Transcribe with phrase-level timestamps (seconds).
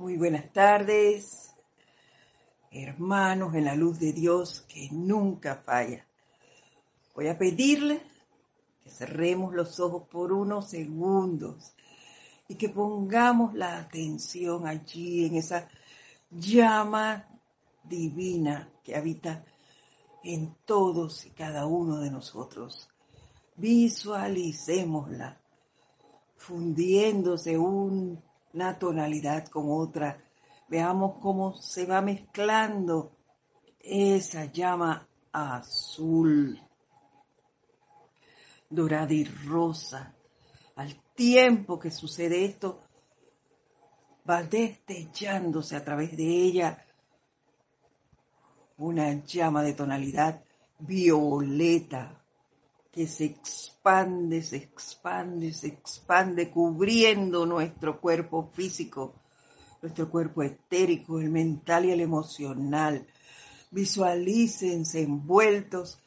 [0.00, 1.54] Muy buenas tardes,
[2.70, 6.06] hermanos en la luz de Dios que nunca falla.
[7.14, 8.00] Voy a pedirle
[8.82, 11.74] que cerremos los ojos por unos segundos
[12.48, 15.68] y que pongamos la atención allí en esa
[16.30, 17.28] llama
[17.84, 19.44] divina que habita
[20.24, 22.88] en todos y cada uno de nosotros.
[23.56, 25.38] Visualicémosla
[26.38, 30.22] fundiéndose un una tonalidad con otra.
[30.68, 33.12] Veamos cómo se va mezclando
[33.78, 36.60] esa llama azul,
[38.68, 40.14] dorada y rosa.
[40.76, 42.82] Al tiempo que sucede esto,
[44.28, 46.84] va destellándose a través de ella
[48.78, 50.42] una llama de tonalidad
[50.78, 52.19] violeta
[52.92, 59.14] que se expande, se expande, se expande, cubriendo nuestro cuerpo físico,
[59.80, 63.06] nuestro cuerpo etérico, el mental y el emocional.
[63.70, 66.00] Visualícense envueltos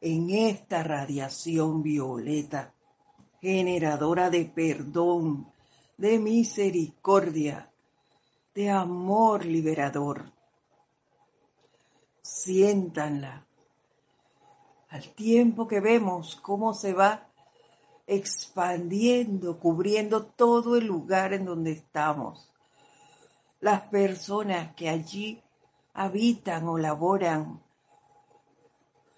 [0.00, 2.72] en esta radiación violeta,
[3.40, 5.52] generadora de perdón,
[5.98, 7.70] de misericordia,
[8.54, 10.32] de amor liberador.
[12.22, 13.46] Siéntanla
[14.92, 17.26] al tiempo que vemos cómo se va
[18.06, 22.52] expandiendo, cubriendo todo el lugar en donde estamos.
[23.60, 25.42] Las personas que allí
[25.94, 27.62] habitan o laboran,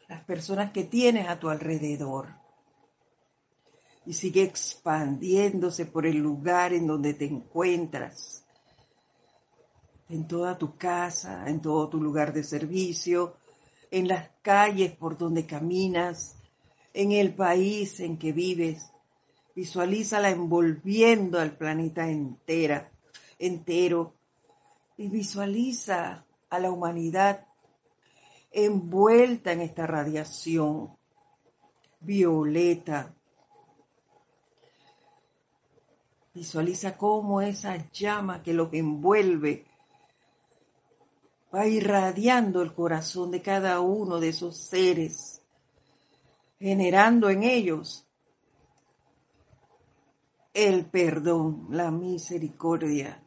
[0.06, 2.28] las personas que tienes a tu alrededor.
[4.06, 8.46] Y sigue expandiéndose por el lugar en donde te encuentras,
[10.08, 13.34] en toda tu casa, en todo tu lugar de servicio,
[13.94, 16.34] en las calles por donde caminas,
[16.92, 18.90] en el país en que vives.
[19.54, 22.90] Visualízala envolviendo al planeta entera,
[23.38, 24.16] entero
[24.96, 27.46] y visualiza a la humanidad
[28.50, 30.96] envuelta en esta radiación
[32.00, 33.14] violeta.
[36.34, 39.66] Visualiza cómo esa llama que los envuelve
[41.54, 45.40] va irradiando el corazón de cada uno de esos seres,
[46.58, 48.06] generando en ellos
[50.52, 53.22] el perdón, la misericordia,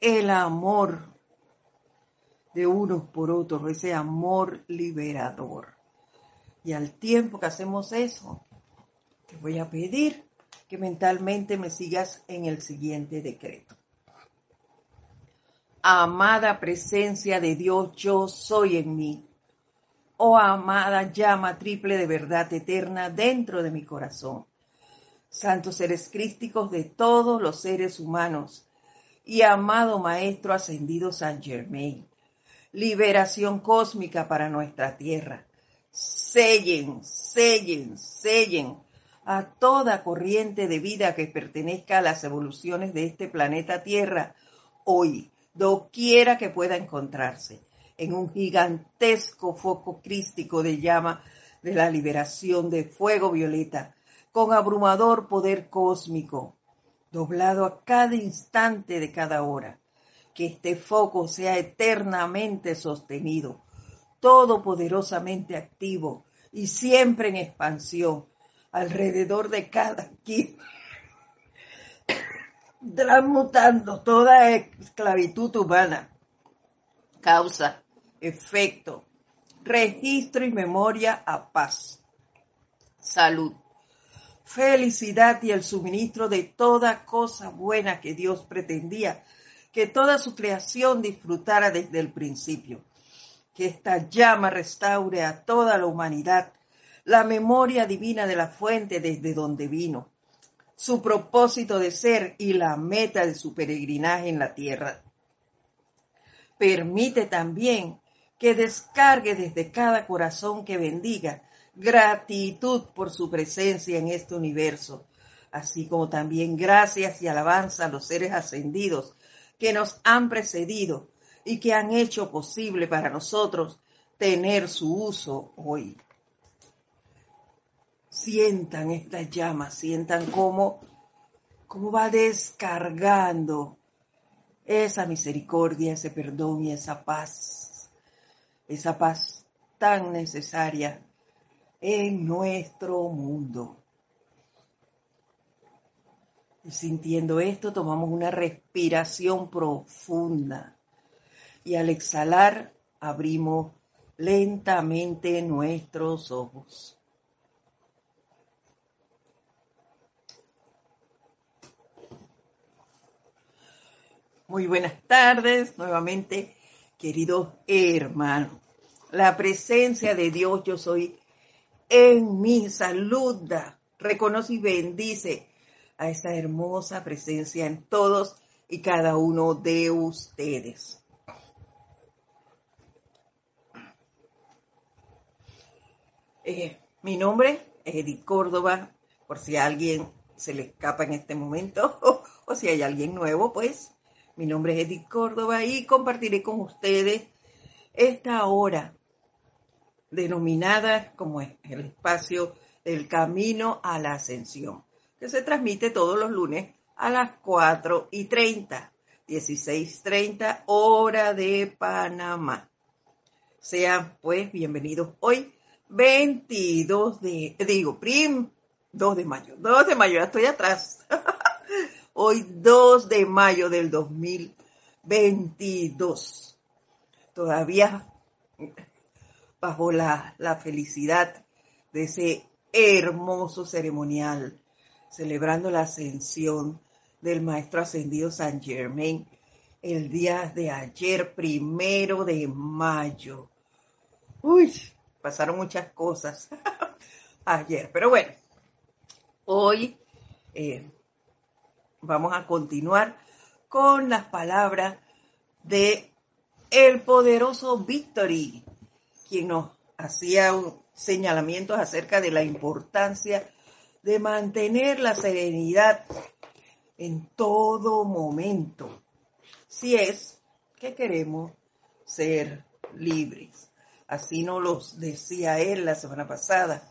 [0.00, 1.14] el amor
[2.54, 5.74] de unos por otros, ese amor liberador.
[6.64, 8.44] Y al tiempo que hacemos eso,
[9.26, 10.24] te voy a pedir
[10.68, 13.79] que mentalmente me sigas en el siguiente decreto
[15.82, 19.26] amada presencia de Dios, yo soy en mí.
[20.16, 24.44] Oh amada llama triple de verdad eterna dentro de mi corazón.
[25.28, 28.66] Santos seres crísticos de todos los seres humanos
[29.24, 32.06] y amado Maestro ascendido San Germain.
[32.72, 35.46] Liberación cósmica para nuestra tierra.
[35.90, 38.76] Sellen, sellen, sellen
[39.24, 44.34] a toda corriente de vida que pertenezca a las evoluciones de este planeta Tierra
[44.84, 47.60] hoy doquiera que pueda encontrarse,
[47.96, 51.22] en un gigantesco foco crístico de llama
[51.62, 53.94] de la liberación de fuego violeta,
[54.32, 56.56] con abrumador poder cósmico,
[57.10, 59.78] doblado a cada instante de cada hora.
[60.34, 63.62] Que este foco sea eternamente sostenido,
[64.20, 68.26] todopoderosamente activo y siempre en expansión
[68.70, 70.56] alrededor de cada quien
[72.94, 76.10] transmutando toda esclavitud humana,
[77.20, 77.82] causa,
[78.20, 79.04] efecto,
[79.62, 82.02] registro y memoria a paz,
[82.98, 83.52] salud,
[84.44, 89.22] felicidad y el suministro de toda cosa buena que Dios pretendía
[89.72, 92.82] que toda su creación disfrutara desde el principio.
[93.54, 96.52] Que esta llama restaure a toda la humanidad
[97.04, 100.08] la memoria divina de la fuente desde donde vino
[100.80, 105.02] su propósito de ser y la meta de su peregrinaje en la tierra.
[106.56, 108.00] Permite también
[108.38, 111.42] que descargue desde cada corazón que bendiga
[111.74, 115.04] gratitud por su presencia en este universo,
[115.52, 119.14] así como también gracias y alabanza a los seres ascendidos
[119.58, 121.10] que nos han precedido
[121.44, 123.78] y que han hecho posible para nosotros
[124.16, 125.98] tener su uso hoy
[128.20, 130.80] sientan esta llama, sientan cómo,
[131.66, 133.78] cómo va descargando
[134.66, 137.90] esa misericordia, ese perdón y esa paz,
[138.68, 139.46] esa paz
[139.78, 141.00] tan necesaria
[141.80, 143.78] en nuestro mundo.
[146.62, 150.76] Y sintiendo esto, tomamos una respiración profunda.
[151.64, 153.72] Y al exhalar, abrimos
[154.18, 156.99] lentamente nuestros ojos.
[164.50, 166.56] Muy buenas tardes nuevamente,
[166.98, 168.50] queridos hermanos.
[169.12, 171.16] La presencia de Dios yo soy
[171.88, 175.46] en mi saluda, reconoce y bendice
[175.98, 181.00] a esa hermosa presencia en todos y cada uno de ustedes.
[186.42, 188.90] Eh, mi nombre es Edith Córdoba,
[189.28, 192.00] por si a alguien se le escapa en este momento
[192.46, 193.92] o si hay alguien nuevo, pues
[194.36, 197.22] mi nombre es Edith Córdoba y compartiré con ustedes
[197.92, 198.94] esta hora
[200.10, 202.54] denominada como el espacio
[202.84, 204.84] del camino a la ascensión,
[205.18, 208.92] que se transmite todos los lunes a las 4 y 30,
[209.28, 212.68] 16.30 hora de Panamá.
[213.58, 215.52] Sean pues bienvenidos hoy,
[215.88, 218.50] 22 de, digo, prim,
[218.92, 220.99] 2 de mayo, 2 de mayo, ya estoy atrás.
[222.22, 226.58] Hoy 2 de mayo del 2022.
[227.32, 228.12] Todavía
[229.58, 231.46] bajo la, la felicidad
[231.94, 234.60] de ese hermoso ceremonial,
[235.10, 236.78] celebrando la ascensión
[237.22, 239.26] del Maestro Ascendido San Germain
[239.80, 243.48] el día de ayer, primero de mayo.
[244.42, 244.74] Uy,
[245.22, 246.50] pasaron muchas cosas
[247.46, 248.34] ayer, pero bueno,
[249.46, 249.96] hoy
[250.52, 250.90] eh,
[252.00, 253.16] vamos a continuar
[253.68, 254.98] con las palabras
[255.62, 256.12] de
[256.70, 258.64] el poderoso Victory,
[259.28, 260.52] quien nos hacía
[260.94, 263.48] señalamientos acerca de la importancia
[264.02, 266.04] de mantener la serenidad
[266.96, 269.02] en todo momento,
[269.68, 270.40] si es
[270.78, 271.52] que queremos
[272.04, 273.70] ser libres.
[274.06, 276.82] Así nos los decía él la semana pasada.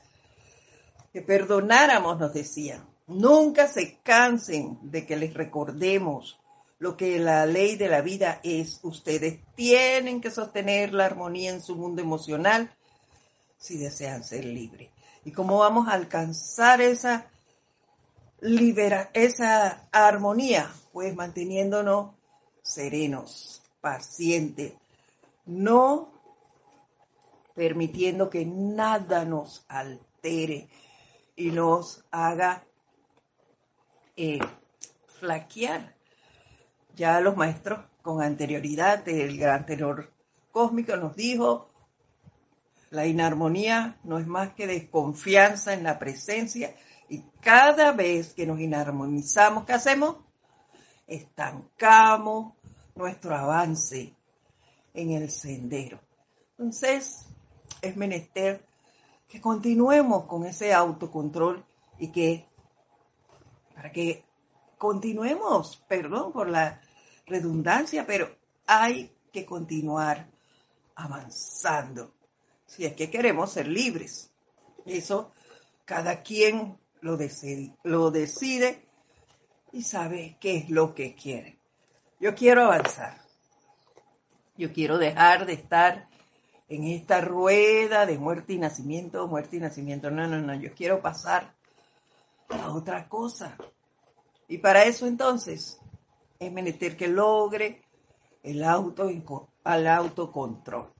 [1.12, 2.82] Que perdonáramos, nos decía.
[3.10, 6.40] Nunca se cansen de que les recordemos
[6.78, 8.80] lo que la ley de la vida es.
[8.84, 12.72] Ustedes tienen que sostener la armonía en su mundo emocional
[13.58, 14.92] si desean ser libres.
[15.26, 17.26] ¿Y cómo vamos a alcanzar esa
[19.14, 20.72] esa armonía?
[20.94, 22.12] Pues manteniéndonos
[22.62, 24.74] serenos, pacientes,
[25.48, 26.12] no
[27.56, 30.70] permitiendo que nada nos altere
[31.36, 32.64] y nos haga
[34.22, 34.38] eh,
[35.18, 35.96] flaquear
[36.94, 40.12] ya los maestros con anterioridad, el gran tenor
[40.52, 41.70] cósmico nos dijo,
[42.90, 46.76] la inarmonía no es más que desconfianza en la presencia
[47.08, 50.18] y cada vez que nos inarmonizamos, ¿qué hacemos?
[51.08, 52.56] Estancamos
[52.96, 54.14] nuestro avance
[54.94, 56.02] en el sendero.
[56.58, 57.26] Entonces,
[57.82, 58.66] es menester
[59.30, 61.64] que continuemos con ese autocontrol
[61.98, 62.49] y que,
[63.80, 64.26] para que
[64.78, 66.82] continuemos, perdón por la
[67.26, 68.30] redundancia, pero
[68.68, 70.28] hay que continuar
[70.96, 72.14] avanzando.
[72.66, 74.34] Si es que queremos ser libres.
[74.86, 75.32] Eso
[75.86, 78.86] cada quien lo decide, lo decide
[79.72, 81.58] y sabe qué es lo que quiere.
[82.20, 83.22] Yo quiero avanzar.
[84.58, 86.10] Yo quiero dejar de estar
[86.68, 90.12] en esta rueda de muerte y nacimiento, muerte y nacimiento.
[90.12, 90.54] No, no, no.
[90.56, 91.58] Yo quiero pasar
[92.50, 93.58] a otra cosa.
[94.48, 95.80] Y para eso entonces
[96.40, 97.84] es menester que logre
[98.44, 99.10] el auto,
[99.64, 100.92] al autocontrol.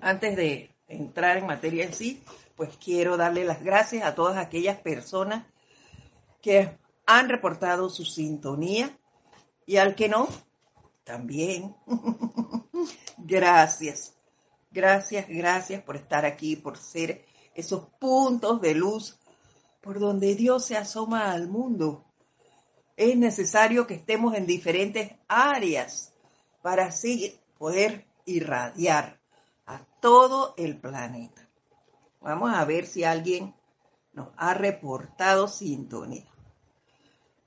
[0.00, 2.22] Antes de entrar en materia en sí,
[2.56, 5.44] pues quiero darle las gracias a todas aquellas personas
[6.42, 8.96] que han reportado su sintonía
[9.64, 10.28] y al que no,
[11.04, 11.74] también.
[13.18, 14.14] gracias,
[14.70, 17.24] gracias, gracias por estar aquí, por ser
[17.54, 19.17] esos puntos de luz
[19.88, 22.04] por donde Dios se asoma al mundo
[22.94, 26.12] es necesario que estemos en diferentes áreas
[26.60, 29.18] para así poder irradiar
[29.64, 31.48] a todo el planeta.
[32.20, 33.54] Vamos a ver si alguien
[34.12, 36.26] nos ha reportado sintonía.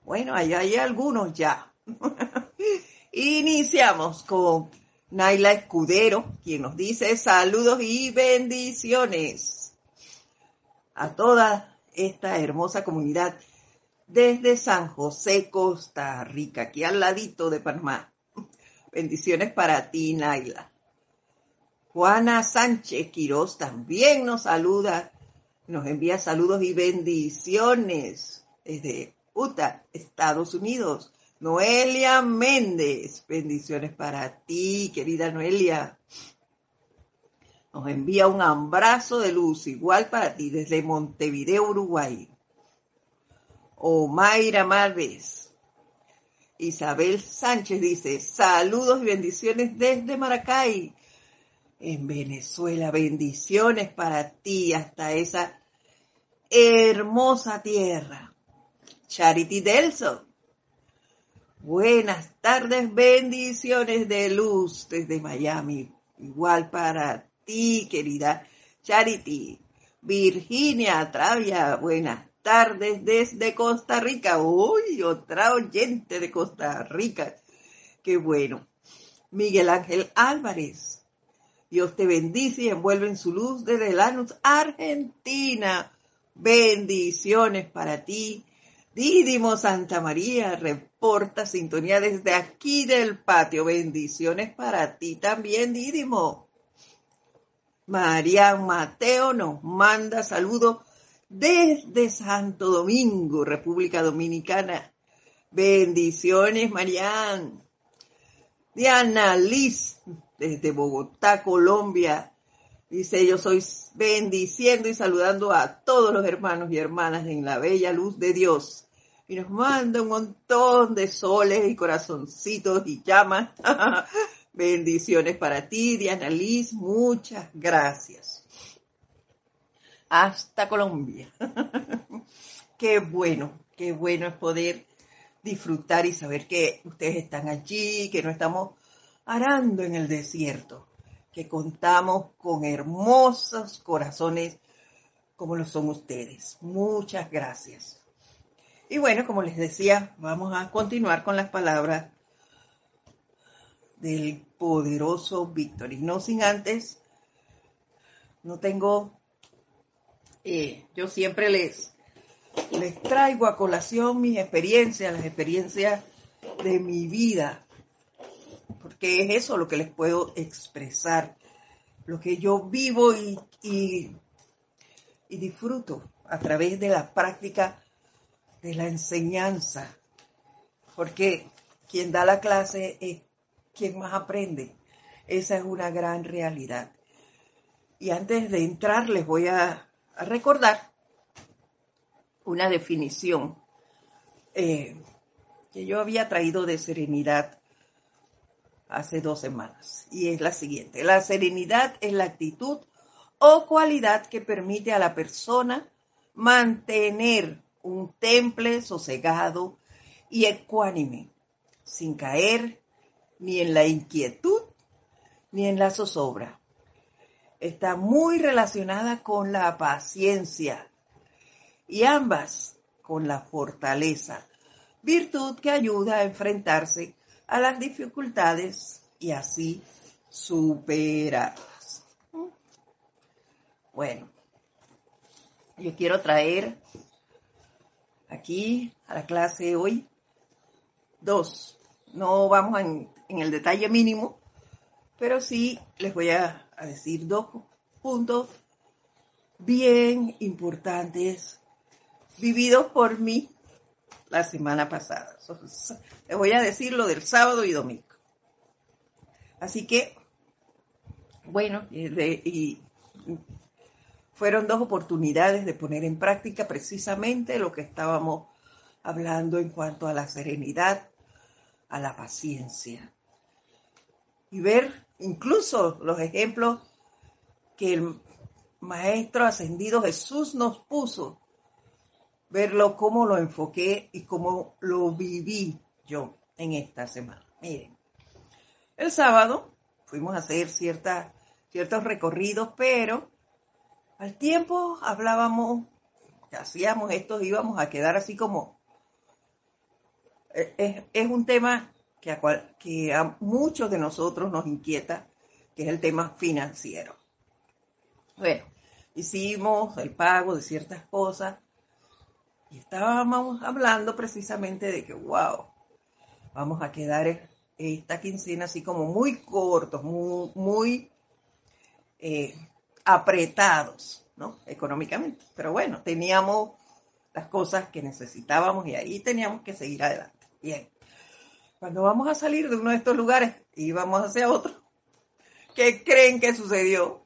[0.03, 1.71] Bueno, allá hay algunos ya.
[3.11, 4.71] Iniciamos con
[5.11, 9.73] Naila Escudero, quien nos dice saludos y bendiciones
[10.95, 13.37] a toda esta hermosa comunidad
[14.07, 18.11] desde San José, Costa Rica, aquí al ladito de Panamá.
[18.91, 20.69] Bendiciones para ti, Naila.
[21.93, 25.11] Juana Sánchez Quiroz también nos saluda,
[25.67, 31.11] nos envía saludos y bendiciones desde Utah, Estados Unidos.
[31.39, 35.97] Noelia Méndez, bendiciones para ti, querida Noelia.
[37.73, 42.27] Nos envía un abrazo de luz, igual para ti, desde Montevideo, Uruguay.
[43.77, 45.51] Omaira Marves.
[46.57, 50.93] Isabel Sánchez dice, saludos y bendiciones desde Maracay,
[51.79, 52.91] en Venezuela.
[52.91, 55.59] Bendiciones para ti hasta esa
[56.49, 58.35] hermosa tierra.
[59.07, 60.25] Charity Delso.
[61.59, 65.91] Buenas tardes, bendiciones de luz desde Miami.
[66.19, 68.47] Igual para ti, querida
[68.83, 69.59] Charity.
[70.01, 74.41] Virginia Travia, buenas tardes desde Costa Rica.
[74.41, 77.35] Uy, otra oyente de Costa Rica.
[78.03, 78.67] Qué bueno.
[79.29, 81.05] Miguel Ángel Álvarez.
[81.69, 85.91] Dios te bendice y envuelve en su luz desde Lanús, Argentina.
[86.33, 88.43] Bendiciones para ti.
[88.93, 93.63] Dídimo Santa María reporta sintonía desde aquí del patio.
[93.63, 96.50] Bendiciones para ti también, Dídimo.
[97.87, 100.77] María Mateo nos manda saludos
[101.29, 104.93] desde Santo Domingo, República Dominicana.
[105.49, 107.61] Bendiciones, Marian.
[108.73, 109.99] Diana Liz,
[110.37, 112.31] desde Bogotá, Colombia.
[112.89, 113.63] Dice, yo soy
[113.95, 118.87] bendiciendo y saludando a todos los hermanos y hermanas en la bella luz de Dios.
[119.27, 123.49] Y nos manda un montón de soles y corazoncitos y llamas.
[124.53, 126.73] Bendiciones para ti, Diana Liz.
[126.73, 128.41] Muchas gracias
[130.11, 131.31] hasta Colombia.
[132.77, 134.85] qué bueno, qué bueno es poder
[135.41, 138.71] disfrutar y saber que ustedes están allí, que no estamos
[139.25, 140.85] arando en el desierto,
[141.31, 144.59] que contamos con hermosos corazones
[145.37, 146.57] como lo son ustedes.
[146.59, 148.01] Muchas gracias.
[148.89, 152.11] Y bueno, como les decía, vamos a continuar con las palabras
[154.01, 155.93] del poderoso Víctor.
[155.93, 156.99] Y no sin antes,
[158.43, 159.21] no tengo
[160.43, 161.93] eh, yo siempre les,
[162.71, 166.03] les traigo a colación mis experiencias, las experiencias
[166.63, 167.63] de mi vida,
[168.81, 171.37] porque es eso lo que les puedo expresar,
[172.05, 174.15] lo que yo vivo y, y,
[175.29, 177.79] y disfruto a través de la práctica
[178.63, 179.95] de la enseñanza,
[180.95, 181.45] porque
[181.87, 183.21] quien da la clase es
[183.73, 184.75] quien más aprende.
[185.27, 186.91] Esa es una gran realidad.
[187.99, 190.91] Y antes de entrar les voy a recordar
[192.43, 193.57] una definición
[194.53, 194.95] eh,
[195.71, 197.59] que yo había traído de serenidad
[198.89, 201.03] hace dos semanas y es la siguiente.
[201.03, 202.79] La serenidad es la actitud
[203.37, 205.87] o cualidad que permite a la persona
[206.33, 209.77] mantener un temple sosegado
[210.29, 211.29] y ecuánime,
[211.83, 212.80] sin caer
[213.41, 214.61] ni en la inquietud
[215.51, 216.59] ni en la zozobra
[217.59, 220.87] está muy relacionada con la paciencia
[221.87, 224.47] y ambas con la fortaleza,
[225.01, 227.15] virtud que ayuda a enfrentarse
[227.47, 229.83] a las dificultades y así
[230.29, 232.05] superarlas.
[233.93, 234.29] Bueno,
[235.77, 236.81] yo quiero traer
[238.29, 240.07] aquí a la clase hoy
[241.19, 241.77] dos.
[242.13, 244.39] No vamos en, en el detalle mínimo,
[245.17, 247.47] pero sí les voy a decir dos
[248.01, 248.47] puntos
[249.59, 251.59] bien importantes
[252.37, 253.49] vividos por mí
[254.29, 255.37] la semana pasada.
[256.27, 258.03] Les voy a decir lo del sábado y domingo.
[259.59, 260.15] Así que,
[261.45, 262.81] bueno, y
[264.33, 268.47] fueron dos oportunidades de poner en práctica precisamente lo que estábamos
[269.03, 271.09] hablando en cuanto a la serenidad,
[271.89, 273.13] a la paciencia.
[274.51, 276.79] Y ver incluso los ejemplos
[277.77, 278.21] que el
[278.81, 281.39] Maestro Ascendido Jesús nos puso,
[282.49, 287.45] verlo cómo lo enfoqué y cómo lo viví yo en esta semana.
[287.61, 287.97] Miren,
[288.97, 289.73] el sábado
[290.05, 291.33] fuimos a hacer ciertas,
[291.69, 293.31] ciertos recorridos, pero
[294.17, 295.87] al tiempo hablábamos,
[296.51, 298.79] hacíamos esto, íbamos a quedar así como...
[300.53, 302.39] Eh, es un tema que a,
[302.77, 305.27] que a muchos de nosotros nos inquieta,
[305.75, 307.15] que es el tema financiero.
[308.37, 308.63] Bueno,
[309.15, 311.57] hicimos el pago de ciertas cosas
[312.69, 315.65] y estábamos hablando precisamente de que, wow,
[316.53, 321.11] vamos a quedar esta quincena así como muy cortos, muy, muy
[322.19, 322.55] eh,
[323.03, 324.59] apretados, ¿no?
[324.67, 325.43] Económicamente.
[325.55, 326.71] Pero bueno, teníamos
[327.33, 330.47] las cosas que necesitábamos y ahí teníamos que seguir adelante.
[330.61, 330.87] Bien.
[331.81, 334.83] Cuando vamos a salir de uno de estos lugares y vamos hacia otro,
[335.73, 337.25] ¿qué creen que sucedió?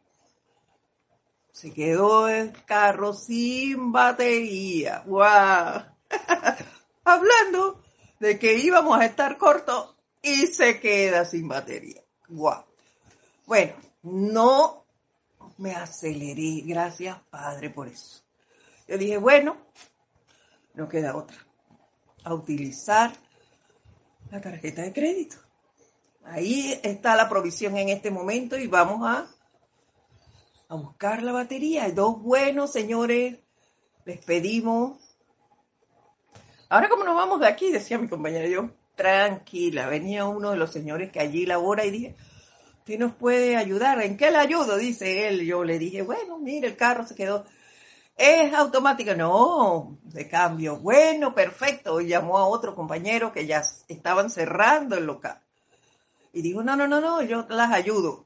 [1.52, 5.04] Se quedó el carro sin batería.
[5.08, 5.84] ¡Wow!
[7.04, 7.84] Hablando
[8.22, 12.02] de que íbamos a estar cortos y se queda sin batería.
[12.30, 12.64] ¡Wow!
[13.48, 14.86] Bueno, no
[15.58, 16.62] me aceleré.
[16.66, 18.24] Gracias, Padre, por eso.
[18.88, 19.58] Yo dije, bueno,
[20.76, 21.46] no queda otra.
[22.24, 23.12] A utilizar
[24.36, 25.38] la tarjeta de crédito.
[26.26, 29.28] Ahí está la provisión en este momento y vamos a,
[30.68, 31.90] a buscar la batería.
[31.92, 33.40] Dos buenos, señores.
[34.04, 35.00] Les pedimos.
[36.68, 37.72] Ahora, como nos vamos de aquí?
[37.72, 38.72] Decía mi compañera yo.
[38.96, 39.88] Tranquila.
[39.88, 42.16] Venía uno de los señores que allí labora y dije,
[42.80, 44.02] ¿usted nos puede ayudar?
[44.02, 44.76] ¿En qué le ayudo?
[44.76, 45.46] Dice él.
[45.46, 47.46] Yo le dije, bueno, mire, el carro se quedó
[48.18, 50.78] es automática, no, de cambio.
[50.78, 52.00] Bueno, perfecto.
[52.00, 55.40] Y llamó a otro compañero que ya estaban cerrando el local.
[56.32, 58.26] Y dijo, no, no, no, no, yo las ayudo.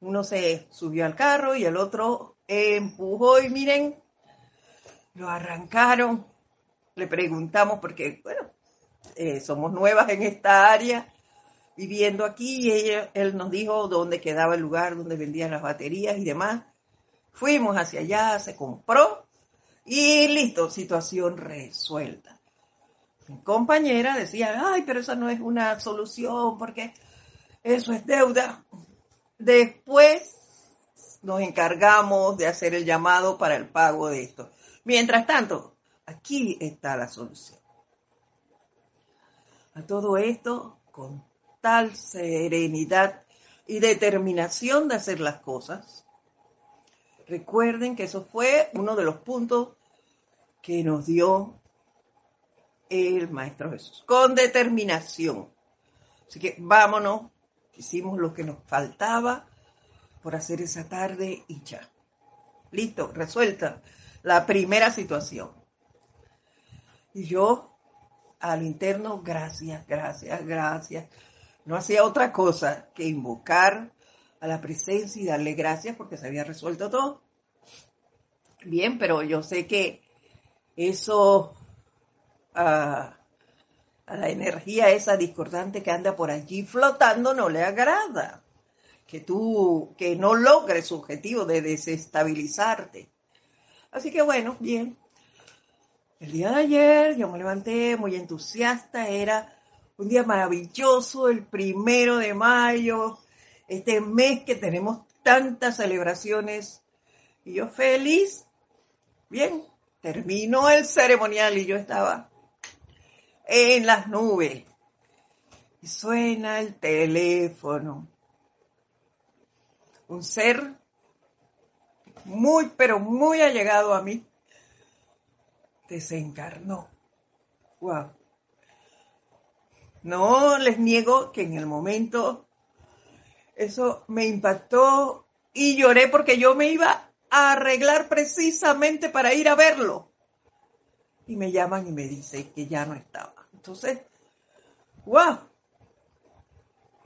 [0.00, 4.02] Uno se subió al carro y el otro empujó y miren,
[5.14, 6.26] lo arrancaron.
[6.94, 8.50] Le preguntamos porque, bueno,
[9.16, 11.06] eh, somos nuevas en esta área,
[11.76, 16.24] viviendo aquí, y él nos dijo dónde quedaba el lugar donde vendían las baterías y
[16.24, 16.62] demás.
[17.32, 19.26] Fuimos hacia allá, se compró
[19.84, 22.40] y listo, situación resuelta.
[23.28, 26.94] Mi compañera decía, ay, pero esa no es una solución porque
[27.62, 28.64] eso es deuda.
[29.38, 30.36] Después
[31.22, 34.50] nos encargamos de hacer el llamado para el pago de esto.
[34.84, 37.58] Mientras tanto, aquí está la solución.
[39.74, 41.24] A todo esto, con
[41.60, 43.22] tal serenidad
[43.66, 46.04] y determinación de hacer las cosas,
[47.26, 49.76] Recuerden que eso fue uno de los puntos
[50.60, 51.60] que nos dio
[52.88, 55.48] el Maestro Jesús, con determinación.
[56.28, 57.30] Así que vámonos,
[57.74, 59.46] hicimos lo que nos faltaba
[60.22, 61.88] por hacer esa tarde y ya.
[62.70, 63.82] Listo, resuelta
[64.22, 65.50] la primera situación.
[67.14, 67.76] Y yo
[68.40, 71.08] al interno, gracias, gracias, gracias.
[71.64, 73.92] No hacía otra cosa que invocar
[74.42, 77.22] a la presencia y darle gracias porque se había resuelto todo.
[78.64, 80.02] Bien, pero yo sé que
[80.74, 81.54] eso,
[82.52, 83.16] a
[84.08, 88.42] la energía esa discordante que anda por allí flotando no le agrada.
[89.06, 93.12] Que tú, que no logres su objetivo de desestabilizarte.
[93.92, 94.98] Así que bueno, bien.
[96.18, 99.56] El día de ayer yo me levanté muy entusiasta, era
[99.98, 103.21] un día maravilloso, el primero de mayo,
[103.76, 106.82] este mes que tenemos tantas celebraciones.
[107.44, 108.46] Y yo feliz.
[109.28, 109.64] Bien,
[110.00, 112.30] terminó el ceremonial y yo estaba
[113.46, 114.64] en las nubes.
[115.80, 118.06] Y suena el teléfono.
[120.08, 120.74] Un ser
[122.24, 124.24] muy, pero muy allegado a mí
[125.88, 126.88] desencarnó.
[127.80, 128.12] Wow.
[130.02, 132.46] No les niego que en el momento
[133.56, 139.54] eso me impactó y lloré porque yo me iba a arreglar precisamente para ir a
[139.54, 140.08] verlo.
[141.26, 143.46] Y me llaman y me dicen que ya no estaba.
[143.52, 144.00] Entonces,
[145.04, 145.38] wow.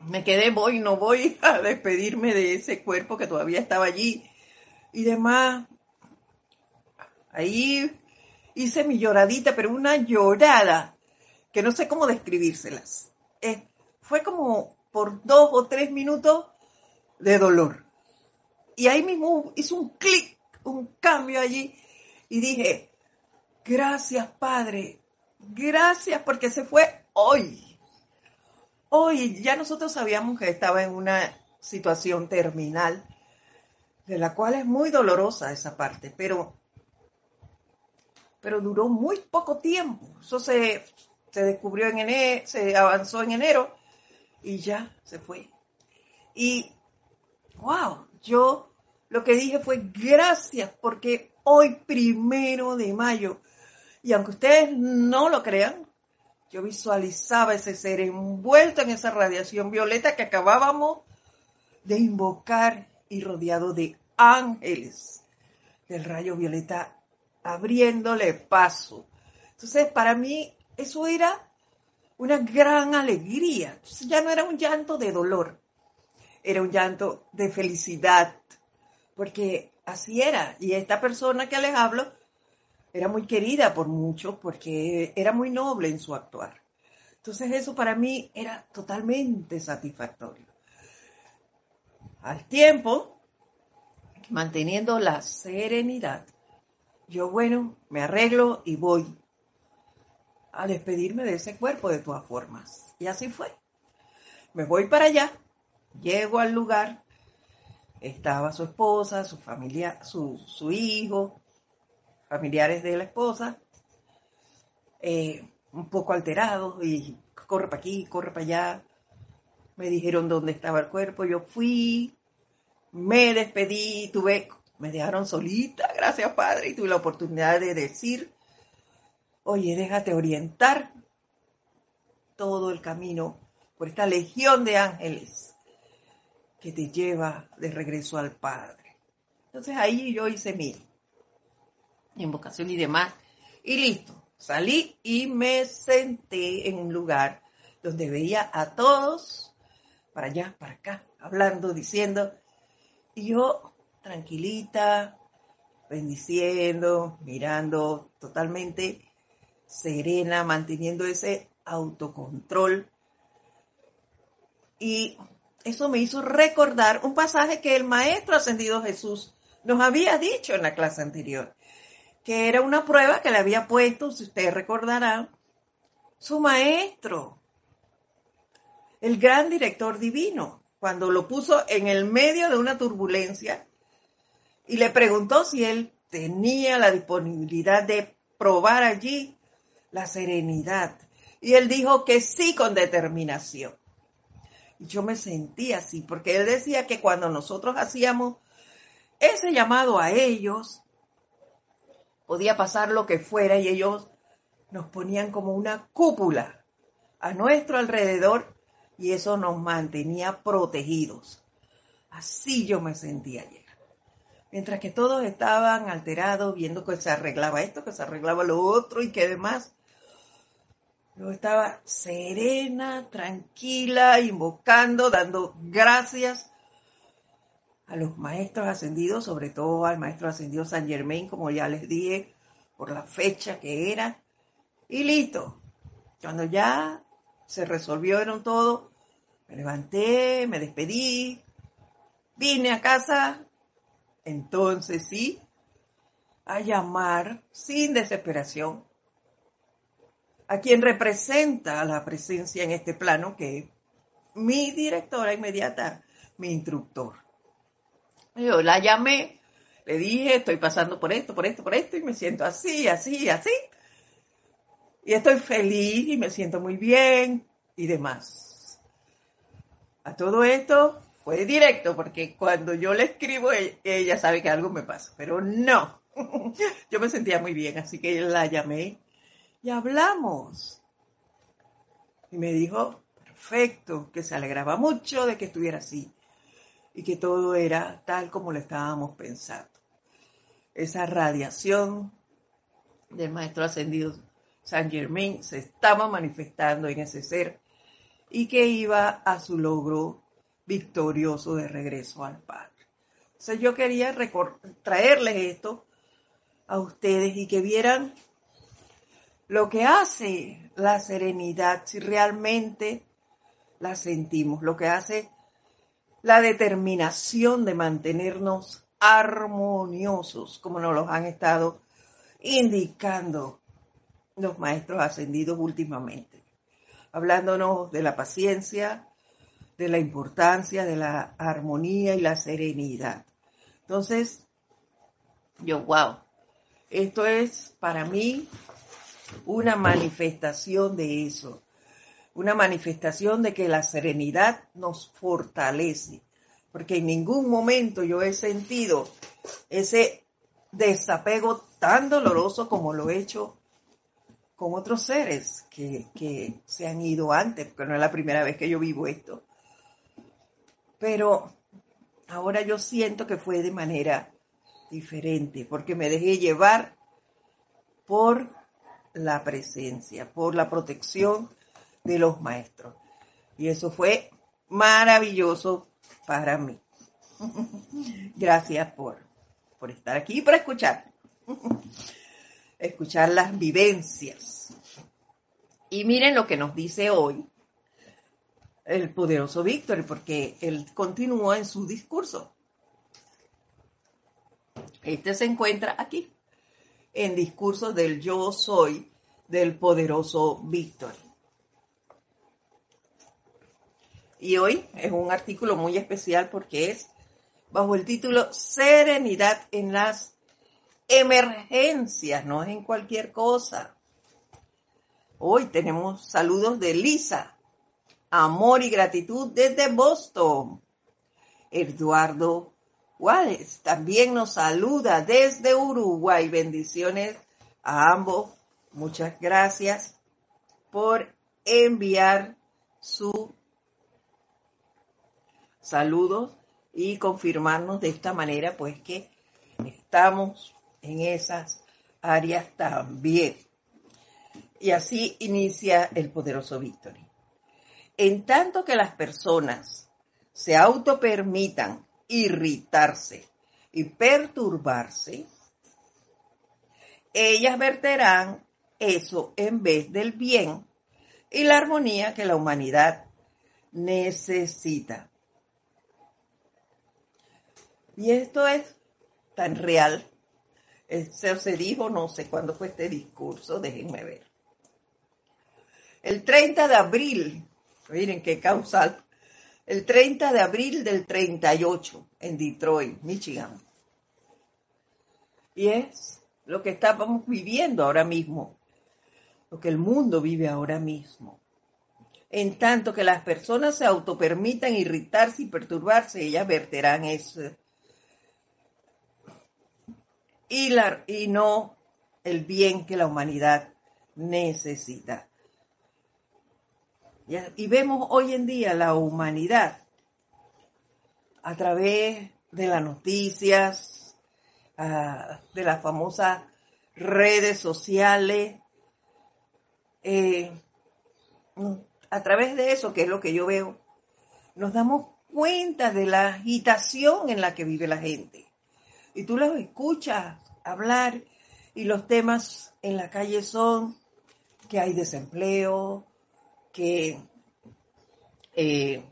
[0.01, 4.29] Me quedé, voy, no voy a despedirme de ese cuerpo que todavía estaba allí
[4.93, 5.67] y demás.
[7.31, 7.91] Ahí
[8.55, 10.97] hice mi lloradita, pero una llorada
[11.53, 13.13] que no sé cómo describírselas.
[13.41, 13.69] Eh,
[14.01, 16.47] fue como por dos o tres minutos
[17.19, 17.85] de dolor.
[18.77, 21.79] Y ahí mismo hizo un clic, un cambio allí
[22.31, 22.91] y dije,
[23.63, 25.03] gracias Padre,
[25.39, 27.79] gracias porque se fue hoy.
[28.89, 31.21] Hoy ya nosotros sabíamos que estaba en una
[31.61, 33.07] situación terminal,
[34.07, 36.57] de la cual es muy dolorosa esa parte, pero,
[38.41, 40.07] pero duró muy poco tiempo.
[40.23, 40.83] Eso se,
[41.33, 43.77] se descubrió en enero, se avanzó en enero
[44.47, 45.51] y ya se fue.
[46.33, 46.71] Y,
[47.57, 48.71] wow, yo
[49.09, 53.41] lo que dije fue gracias porque hoy primero de mayo,
[54.05, 55.85] y aunque ustedes no lo crean,
[56.49, 61.01] yo visualizaba ese ser envuelto en esa radiación violeta que acabábamos
[61.83, 65.25] de invocar y rodeado de ángeles
[65.89, 66.97] del rayo violeta
[67.43, 69.07] abriéndole paso.
[69.51, 71.46] Entonces, para mí, eso era
[72.19, 73.79] una gran alegría.
[74.07, 75.61] ya no era un llanto de dolor,
[76.43, 78.37] era un llanto de felicidad,
[79.15, 80.57] porque así era.
[80.61, 82.13] Y esta persona que les hablo
[82.93, 86.63] era muy querida por muchos porque era muy noble en su actuar.
[87.17, 90.47] Entonces eso para mí era totalmente satisfactorio.
[92.23, 93.21] Al tiempo,
[94.31, 96.25] manteniendo la serenidad,
[97.09, 99.07] yo, bueno, me arreglo y voy
[100.57, 102.95] a despedirme de ese cuerpo de todas formas.
[102.99, 103.55] Y así fue.
[104.55, 105.31] Me voy para allá,
[106.01, 107.05] llego al lugar,
[108.01, 111.43] estaba su esposa, su familia, su, su hijo,
[112.29, 113.59] familiares de la esposa,
[115.01, 118.85] eh, un poco alterados y corre para aquí, corre para allá.
[119.77, 122.17] Me dijeron dónde estaba el cuerpo, yo fui,
[122.93, 128.33] me despedí, tuve, me dejaron solita, gracias Padre, y tuve la oportunidad de decir,
[129.47, 130.93] oye, déjate orientar
[132.35, 133.39] todo el camino
[133.79, 135.55] por esta legión de ángeles
[136.61, 138.97] que te lleva de regreso al Padre.
[139.47, 140.75] Entonces ahí yo hice mi
[142.17, 143.15] invocación y demás,
[143.63, 144.21] y listo.
[144.37, 147.41] Salí y me senté en un lugar
[147.83, 149.55] donde veía a todos,
[150.13, 152.35] para allá, para acá, hablando, diciendo,
[153.15, 155.19] y yo tranquilita,
[155.89, 159.06] bendiciendo, mirando totalmente
[159.67, 162.89] serena, manteniendo ese autocontrol.
[164.79, 165.19] Y
[165.65, 170.63] eso me hizo recordar un pasaje que el Maestro Ascendido Jesús nos había dicho en
[170.63, 171.57] la clase anterior
[172.27, 175.31] que era una prueba que le había puesto, si ustedes recordarán,
[176.19, 177.39] su maestro,
[179.01, 183.69] el gran director divino, cuando lo puso en el medio de una turbulencia
[184.67, 189.36] y le preguntó si él tenía la disponibilidad de probar allí
[189.97, 190.95] la serenidad.
[191.41, 193.75] Y él dijo que sí con determinación.
[194.79, 198.37] Y yo me sentí así, porque él decía que cuando nosotros hacíamos
[199.21, 200.83] ese llamado a ellos,
[202.27, 204.11] podía pasar lo que fuera y ellos
[204.71, 206.63] nos ponían como una cúpula
[207.19, 208.55] a nuestro alrededor
[208.99, 211.43] y eso nos mantenía protegidos.
[212.11, 213.65] Así yo me sentía ayer.
[214.53, 219.03] Mientras que todos estaban alterados, viendo que se arreglaba esto, que se arreglaba lo otro
[219.03, 219.76] y que demás.
[221.17, 226.51] Yo estaba serena, tranquila, invocando, dando gracias
[227.87, 232.35] a los maestros ascendidos, sobre todo al maestro ascendido San Germain, como ya les dije,
[232.77, 234.23] por la fecha que era.
[234.91, 235.59] Y listo.
[236.21, 237.03] Cuando ya
[237.47, 238.91] se resolvieron todo,
[239.49, 241.41] me levanté, me despedí,
[242.37, 243.43] vine a casa,
[244.23, 245.41] entonces sí,
[246.45, 248.86] a llamar sin desesperación
[250.49, 253.65] a quien representa la presencia en este plano, que es
[254.35, 256.03] mi directora inmediata,
[256.39, 257.15] mi instructor.
[258.35, 259.41] Yo la llamé,
[259.87, 263.29] le dije, estoy pasando por esto, por esto, por esto, y me siento así, así,
[263.29, 263.51] así.
[265.05, 268.81] Y estoy feliz y me siento muy bien y demás.
[270.05, 274.71] A todo esto fue directo, porque cuando yo le escribo, e-, ella sabe que algo
[274.71, 276.03] me pasa, pero no.
[276.91, 278.99] Yo me sentía muy bien, así que la llamé
[279.67, 280.81] y hablamos.
[282.31, 286.13] Y me dijo, perfecto, que se alegraba mucho de que estuviera así
[286.95, 289.69] y que todo era tal como lo estábamos pensando.
[290.73, 292.13] Esa radiación
[293.11, 294.15] del Maestro Ascendido
[294.63, 297.59] San Germain se estaba manifestando en ese ser
[298.31, 300.23] y que iba a su logro
[300.65, 302.71] victorioso de regreso al Padre.
[303.33, 304.15] Entonces yo quería
[304.85, 305.85] traerles esto
[306.69, 308.15] a ustedes y que vieran
[309.49, 313.07] lo que hace la serenidad, si realmente
[313.79, 315.31] la sentimos, lo que hace
[316.23, 321.81] la determinación de mantenernos armoniosos, como nos los han estado
[322.41, 323.61] indicando
[324.37, 326.43] los maestros ascendidos últimamente,
[327.13, 329.09] hablándonos de la paciencia,
[329.79, 333.25] de la importancia de la armonía y la serenidad.
[333.83, 334.45] Entonces,
[335.59, 336.17] yo, wow,
[336.91, 338.49] esto es para mí
[339.45, 341.63] una manifestación de eso
[342.37, 346.21] una manifestación de que la serenidad nos fortalece,
[346.71, 349.09] porque en ningún momento yo he sentido
[349.71, 350.23] ese
[350.71, 353.57] desapego tan doloroso como lo he hecho
[354.55, 358.57] con otros seres que, que, se han ido antes, porque no es la primera vez
[358.59, 359.43] que yo vivo esto.
[360.99, 361.53] Pero
[362.29, 364.31] ahora yo siento que fue de manera
[364.91, 366.97] diferente, porque me dejé llevar
[368.07, 368.56] por
[369.17, 371.49] la presencia, por la protección
[372.05, 372.95] de los maestros.
[373.59, 374.31] Y eso fue
[374.69, 375.89] maravilloso
[376.27, 376.79] para mí.
[378.37, 379.19] Gracias por,
[379.79, 381.11] por estar aquí y por escuchar.
[382.79, 384.75] escuchar las vivencias.
[385.89, 387.47] Y miren lo que nos dice hoy
[388.85, 392.55] el poderoso Víctor, porque él continúa en su discurso.
[395.03, 396.33] Este se encuentra aquí,
[397.17, 399.11] en discurso del yo soy
[399.49, 401.15] del poderoso Víctor.
[404.39, 407.09] Y hoy es un artículo muy especial porque es
[407.71, 410.37] bajo el título Serenidad en las
[411.09, 413.97] emergencias, no es en cualquier cosa.
[415.39, 417.57] Hoy tenemos saludos de Lisa,
[418.31, 420.83] amor y gratitud desde Boston.
[421.71, 422.76] Eduardo
[423.19, 426.49] Juárez también nos saluda desde Uruguay.
[426.49, 427.37] Bendiciones
[427.83, 428.51] a ambos.
[428.93, 430.19] Muchas gracias
[430.91, 432.57] por enviar
[433.01, 433.55] su
[435.81, 436.57] saludos
[436.93, 439.31] y confirmarnos de esta manera pues que
[439.85, 441.83] estamos en esas
[442.21, 443.57] áreas también.
[444.79, 447.27] Y así inicia el poderoso Victory.
[448.17, 450.11] En tanto que las personas
[450.53, 453.47] se autopermitan irritarse
[453.93, 455.47] y perturbarse,
[457.33, 458.67] ellas verterán
[458.99, 460.87] eso en vez del bien
[461.51, 463.27] y la armonía que la humanidad
[463.93, 465.31] necesita.
[468.17, 468.97] Y esto es
[469.55, 470.27] tan real.
[471.09, 474.47] Se dijo, no sé cuándo fue este discurso, déjenme ver.
[476.23, 477.69] El 30 de abril,
[478.09, 479.25] miren qué causal,
[479.87, 483.81] el 30 de abril del 38 en Detroit, Michigan.
[485.75, 488.77] Y es lo que estamos viviendo ahora mismo,
[489.71, 491.61] lo que el mundo vive ahora mismo.
[492.51, 497.61] En tanto que las personas se autopermitan irritarse y perturbarse, ellas verterán eso
[500.69, 500.95] y,
[501.27, 501.97] y no
[502.45, 503.93] el bien que la humanidad
[504.35, 505.49] necesita.
[507.49, 509.99] Y vemos hoy en día la humanidad
[511.63, 514.37] a través de las noticias,
[514.99, 516.63] ah, de las famosas
[517.15, 518.81] redes sociales,
[520.25, 520.73] eh,
[522.31, 523.97] a través de eso, que es lo que yo veo,
[524.75, 528.67] nos damos cuenta de la agitación en la que vive la gente.
[529.35, 531.43] Y tú los escuchas hablar
[531.95, 534.17] y los temas en la calle son
[534.89, 536.27] que hay desempleo,
[536.97, 537.39] que
[538.73, 539.23] eh,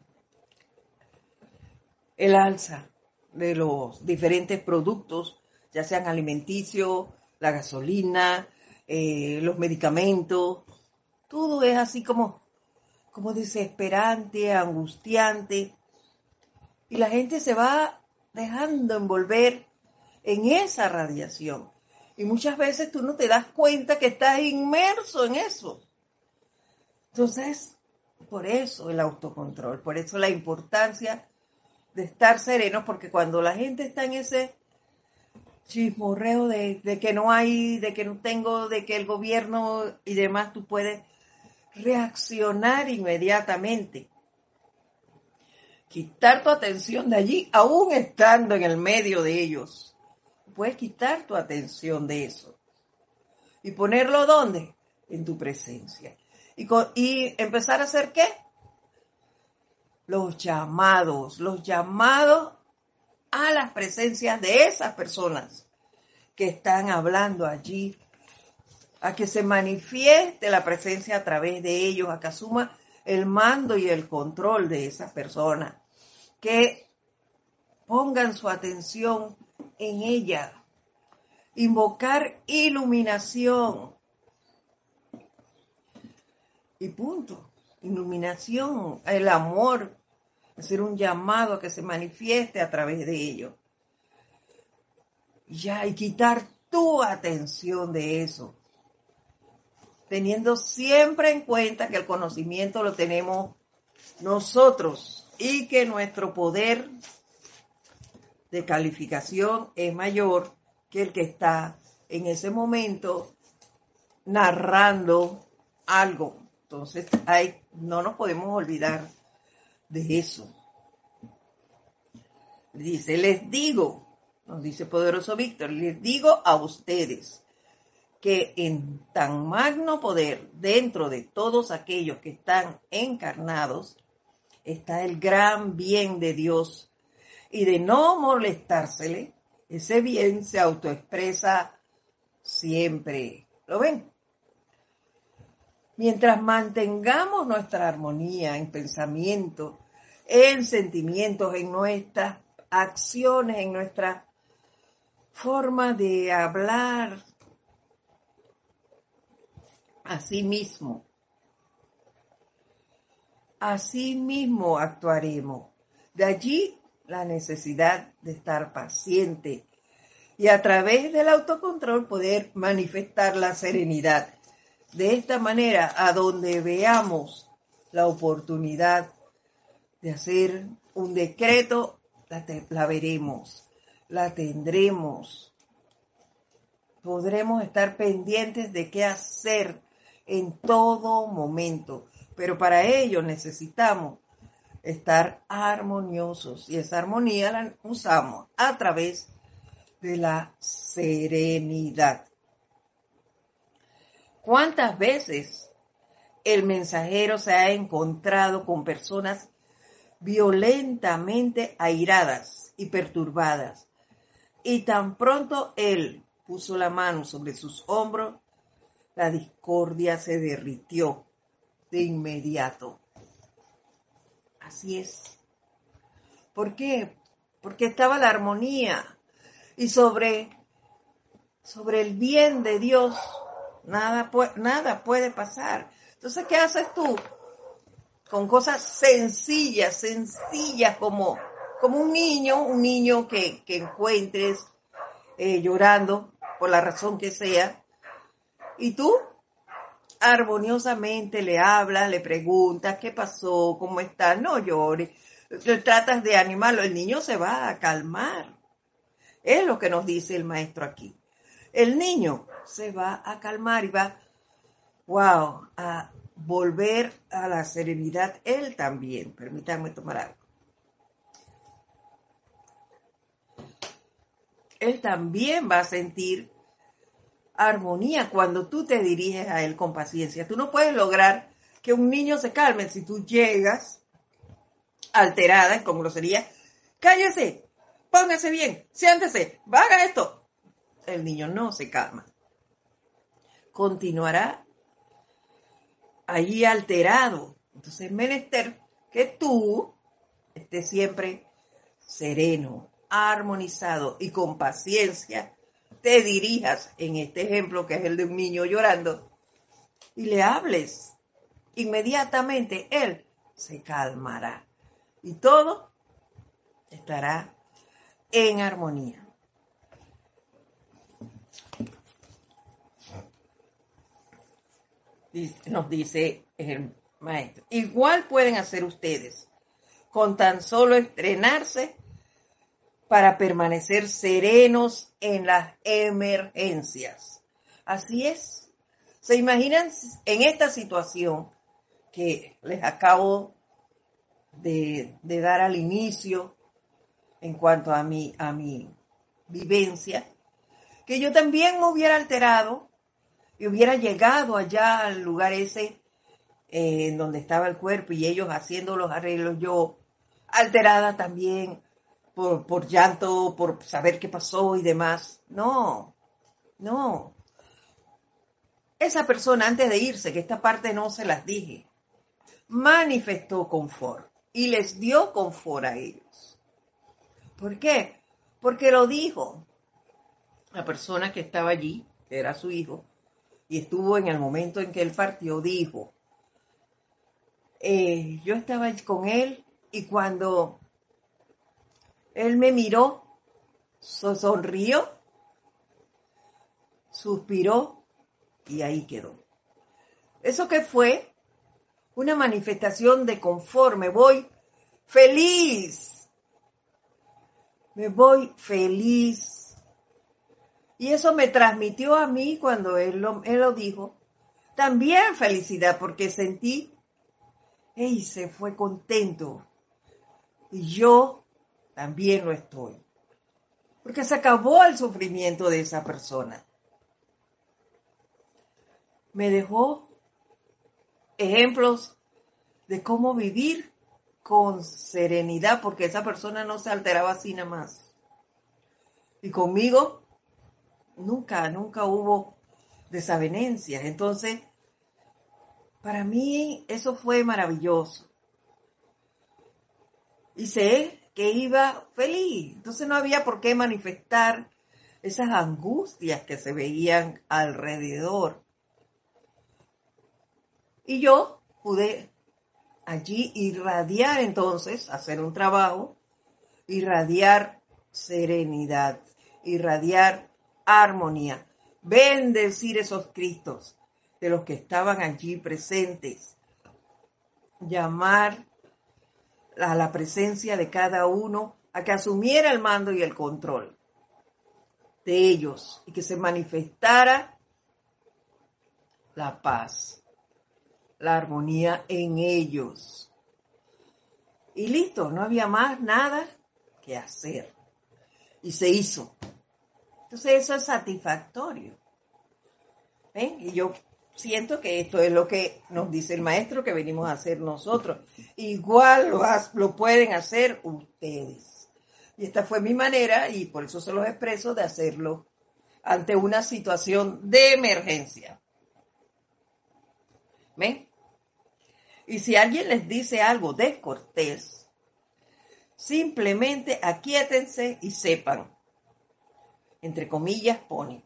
[2.18, 2.90] el alza
[3.32, 5.40] de los diferentes productos,
[5.72, 7.06] ya sean alimenticios,
[7.40, 8.46] la gasolina,
[8.86, 10.64] eh, los medicamentos,
[11.26, 12.42] todo es así como,
[13.12, 15.74] como desesperante, angustiante,
[16.90, 18.02] y la gente se va
[18.34, 19.66] dejando envolver
[20.22, 21.70] en esa radiación.
[22.18, 25.80] Y muchas veces tú no te das cuenta que estás inmerso en eso.
[27.14, 27.76] Entonces,
[28.28, 31.26] por eso el autocontrol, por eso la importancia
[31.94, 34.54] de estar serenos, porque cuando la gente está en ese
[35.68, 40.14] chismorreo de, de, que no hay, de que no tengo, de que el gobierno y
[40.14, 41.02] demás, tú puedes
[41.74, 44.08] reaccionar inmediatamente.
[45.88, 49.94] Quitar tu atención de allí, aún estando en el medio de ellos
[50.54, 52.56] puedes quitar tu atención de eso
[53.62, 54.74] y ponerlo ¿dónde?
[55.08, 56.16] En tu presencia.
[56.56, 58.26] Y, y empezar a hacer qué?
[60.06, 62.52] Los llamados, los llamados
[63.30, 65.66] a las presencias de esas personas
[66.36, 67.96] que están hablando allí,
[69.00, 73.76] a que se manifieste la presencia a través de ellos, a que asuma el mando
[73.76, 75.74] y el control de esas personas,
[76.40, 76.88] que
[77.86, 79.36] pongan su atención
[79.78, 80.52] en ella.
[81.54, 83.93] Invocar iluminación.
[86.84, 87.50] Y punto.
[87.80, 89.96] Iluminación, el amor,
[90.54, 93.56] hacer un llamado a que se manifieste a través de ello.
[95.48, 98.54] Ya, y quitar tu atención de eso.
[100.10, 103.54] Teniendo siempre en cuenta que el conocimiento lo tenemos
[104.20, 106.90] nosotros y que nuestro poder
[108.50, 110.54] de calificación es mayor
[110.90, 111.78] que el que está
[112.10, 113.34] en ese momento
[114.26, 115.46] narrando
[115.86, 116.43] algo.
[116.64, 117.06] Entonces,
[117.74, 119.08] no nos podemos olvidar
[119.88, 120.48] de eso.
[122.72, 127.44] Dice, les digo, nos dice poderoso Víctor, les digo a ustedes
[128.20, 133.98] que en tan magno poder dentro de todos aquellos que están encarnados
[134.64, 136.90] está el gran bien de Dios
[137.50, 139.34] y de no molestársele,
[139.68, 141.78] ese bien se autoexpresa
[142.42, 143.46] siempre.
[143.66, 144.13] ¿Lo ven?
[145.96, 149.78] Mientras mantengamos nuestra armonía en pensamiento,
[150.26, 152.38] en sentimientos, en nuestras
[152.70, 154.26] acciones, en nuestra
[155.32, 157.22] forma de hablar,
[160.04, 161.04] así mismo,
[163.60, 165.68] así mismo actuaremos.
[166.12, 169.66] De allí la necesidad de estar paciente
[170.36, 174.33] y a través del autocontrol poder manifestar la serenidad.
[174.94, 177.50] De esta manera, a donde veamos
[177.90, 179.10] la oportunidad
[180.00, 181.98] de hacer un decreto,
[182.68, 183.68] la, veremos,
[184.08, 185.52] la tendremos.
[187.02, 189.82] Podremos estar pendientes de qué hacer
[190.26, 194.20] en todo momento, pero para ello necesitamos
[194.84, 199.26] estar armoniosos y esa armonía la usamos a través
[200.00, 202.26] de la serenidad.
[204.44, 205.70] ¿Cuántas veces
[206.44, 209.48] el mensajero se ha encontrado con personas
[210.20, 213.88] violentamente airadas y perturbadas?
[214.62, 218.34] Y tan pronto él puso la mano sobre sus hombros,
[219.14, 221.24] la discordia se derritió
[221.90, 223.00] de inmediato.
[224.60, 225.38] Así es.
[226.52, 227.16] ¿Por qué?
[227.62, 229.16] Porque estaba la armonía
[229.74, 230.50] y sobre,
[231.62, 233.16] sobre el bien de Dios
[233.86, 235.90] nada, nada puede pasar.
[236.14, 237.16] Entonces, ¿qué haces tú?
[238.30, 241.38] Con cosas sencillas, sencillas como,
[241.80, 244.66] como un niño, un niño que, encuentres
[245.38, 247.84] eh, llorando por la razón que sea,
[248.78, 249.14] y tú
[250.20, 255.10] armoniosamente le hablas, le preguntas qué pasó, cómo está, no llores,
[255.84, 258.56] tratas de animarlo, el niño se va a calmar.
[259.42, 261.14] Es lo que nos dice el maestro aquí.
[261.74, 264.16] El niño se va a calmar y va,
[265.08, 269.32] wow, a volver a la serenidad él también.
[269.32, 270.34] Permítanme tomar algo.
[274.78, 276.48] Él también va a sentir
[277.56, 280.46] armonía cuando tú te diriges a él con paciencia.
[280.46, 281.50] Tú no puedes lograr
[281.82, 284.00] que un niño se calme si tú llegas
[285.12, 286.46] alterada, con grosería,
[287.00, 287.68] cállese,
[288.10, 290.43] póngase bien, siéntese, haga esto.
[291.06, 292.24] El niño no se calma.
[293.72, 294.64] Continuará
[296.26, 297.56] allí alterado.
[297.74, 299.94] Entonces es menester que tú
[300.54, 301.46] estés siempre
[301.98, 305.54] sereno, armonizado y con paciencia
[306.04, 309.30] te dirijas en este ejemplo que es el de un niño llorando
[310.14, 311.14] y le hables,
[311.74, 314.66] inmediatamente él se calmará
[315.22, 315.90] y todo
[316.90, 317.56] estará
[318.30, 319.23] en armonía.
[325.66, 327.64] Nos dice el maestro.
[327.70, 329.48] Igual pueden hacer ustedes
[330.10, 331.96] con tan solo estrenarse
[333.08, 337.42] para permanecer serenos en las emergencias.
[337.84, 338.70] Así es.
[339.20, 339.90] ¿Se imaginan
[340.24, 341.50] en esta situación
[342.12, 343.54] que les acabo
[344.52, 346.56] de, dar al inicio
[347.40, 348.88] en cuanto a mi, a mi
[349.48, 350.24] vivencia?
[351.06, 352.88] Que yo también me hubiera alterado
[353.58, 356.00] y hubiera llegado allá al lugar ese
[356.68, 359.98] eh, donde estaba el cuerpo y ellos haciendo los arreglos, yo
[360.48, 361.82] alterada también,
[362.34, 365.40] por, llanto, por saber qué pasó y demás.
[365.48, 366.16] No,
[366.78, 367.32] no.
[368.98, 371.86] Esa persona antes de irse, que esta parte no se las dije,
[372.68, 376.58] manifestó confort y les dio confort a ellos.
[377.56, 378.20] ¿Por qué?
[378.60, 379.66] Porque lo dijo.
[380.72, 383.04] La persona que estaba allí, que era su hijo,
[383.74, 386.14] y estuvo en el momento en que él partió, dijo,
[387.80, 390.78] eh, yo estaba con él y cuando
[392.34, 393.24] él me miró,
[393.98, 395.08] sonrió,
[397.10, 398.04] suspiró
[398.68, 399.44] y ahí quedó.
[400.40, 401.34] ¿Eso qué fue?
[402.14, 403.96] Una manifestación de confort.
[403.96, 404.48] Me voy
[405.04, 406.28] feliz.
[407.96, 409.53] Me voy feliz.
[410.98, 414.16] Y eso me transmitió a mí cuando él lo, él lo dijo.
[414.76, 416.94] También felicidad porque sentí,
[417.96, 419.66] y se fue contento.
[420.70, 421.44] Y yo
[421.94, 423.00] también lo estoy.
[424.02, 426.64] Porque se acabó el sufrimiento de esa persona.
[429.32, 430.08] Me dejó
[431.38, 432.16] ejemplos
[432.86, 433.92] de cómo vivir
[434.42, 438.12] con serenidad, porque esa persona no se alteraba así nada más.
[439.40, 440.23] Y conmigo
[441.16, 442.56] nunca, nunca hubo
[443.10, 444.04] desavenencias.
[444.04, 444.60] Entonces,
[446.02, 448.28] para mí eso fue maravilloso.
[450.56, 452.74] Y sé que iba feliz.
[452.76, 454.70] Entonces no había por qué manifestar
[455.22, 458.62] esas angustias que se veían alrededor.
[461.06, 462.30] Y yo pude
[463.06, 466.16] allí irradiar entonces, hacer un trabajo,
[466.86, 469.20] irradiar serenidad,
[469.64, 470.53] irradiar
[470.84, 471.66] armonía,
[472.02, 473.96] bendecir esos Cristos
[474.40, 476.56] de los que estaban allí presentes,
[477.80, 478.66] llamar
[479.80, 483.96] a la presencia de cada uno a que asumiera el mando y el control
[485.24, 487.58] de ellos y que se manifestara
[489.34, 490.22] la paz,
[491.18, 493.32] la armonía en ellos.
[494.74, 496.46] Y listo, no había más nada
[497.00, 497.72] que hacer.
[498.62, 499.36] Y se hizo.
[500.34, 501.96] Entonces eso es satisfactorio.
[503.32, 503.56] ¿Ven?
[503.60, 503.94] Y yo
[504.34, 508.18] siento que esto es lo que nos dice el maestro que venimos a hacer nosotros.
[508.56, 509.42] Igual lo,
[509.74, 511.88] lo pueden hacer ustedes.
[512.36, 515.46] Y esta fue mi manera, y por eso se los expreso, de hacerlo
[516.02, 518.60] ante una situación de emergencia.
[520.74, 521.08] ¿Ven?
[522.26, 524.88] Y si alguien les dice algo descortés,
[525.94, 528.73] simplemente aquíétense y sepan,
[530.04, 531.24] entre comillas pone,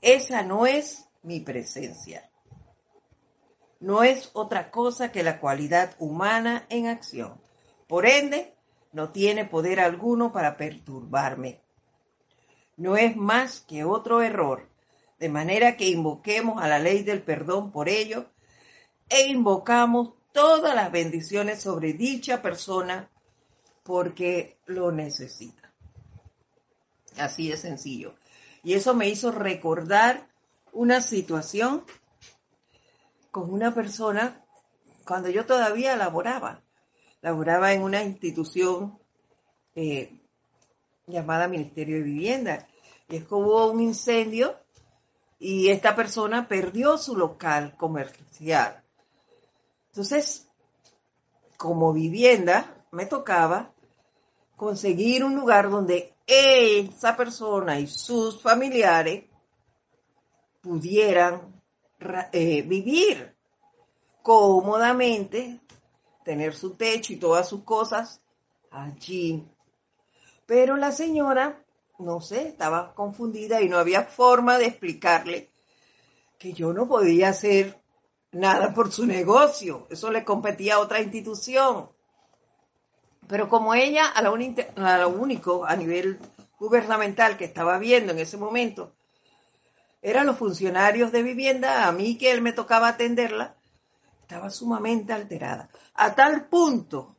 [0.00, 2.30] esa no es mi presencia.
[3.80, 7.38] No es otra cosa que la cualidad humana en acción.
[7.86, 8.54] Por ende,
[8.92, 11.60] no tiene poder alguno para perturbarme.
[12.78, 14.68] No es más que otro error,
[15.18, 18.26] de manera que invoquemos a la ley del perdón por ello
[19.10, 23.10] e invocamos todas las bendiciones sobre dicha persona
[23.82, 25.61] porque lo necesita.
[27.18, 28.14] Así de sencillo.
[28.62, 30.28] Y eso me hizo recordar
[30.72, 31.84] una situación
[33.30, 34.44] con una persona
[35.04, 36.62] cuando yo todavía laboraba.
[37.20, 38.98] Laboraba en una institución
[39.74, 40.20] eh,
[41.06, 42.68] llamada Ministerio de Vivienda.
[43.08, 44.56] Y es que hubo un incendio
[45.38, 48.82] y esta persona perdió su local comercial.
[49.88, 50.48] Entonces,
[51.56, 53.72] como vivienda, me tocaba
[54.62, 59.24] conseguir un lugar donde esa persona y sus familiares
[60.60, 61.60] pudieran
[62.30, 63.34] eh, vivir
[64.22, 65.58] cómodamente,
[66.24, 68.20] tener su techo y todas sus cosas
[68.70, 69.44] allí.
[70.46, 71.64] Pero la señora,
[71.98, 75.50] no sé, estaba confundida y no había forma de explicarle
[76.38, 77.82] que yo no podía hacer
[78.30, 79.88] nada por su negocio.
[79.90, 81.90] Eso le competía a otra institución.
[83.28, 86.18] Pero como ella, a lo, único a nivel
[86.58, 88.94] gubernamental que estaba viendo en ese momento,
[90.02, 93.54] eran los funcionarios de vivienda, a mí que él me tocaba atenderla,
[94.20, 95.68] estaba sumamente alterada.
[95.94, 97.16] A tal punto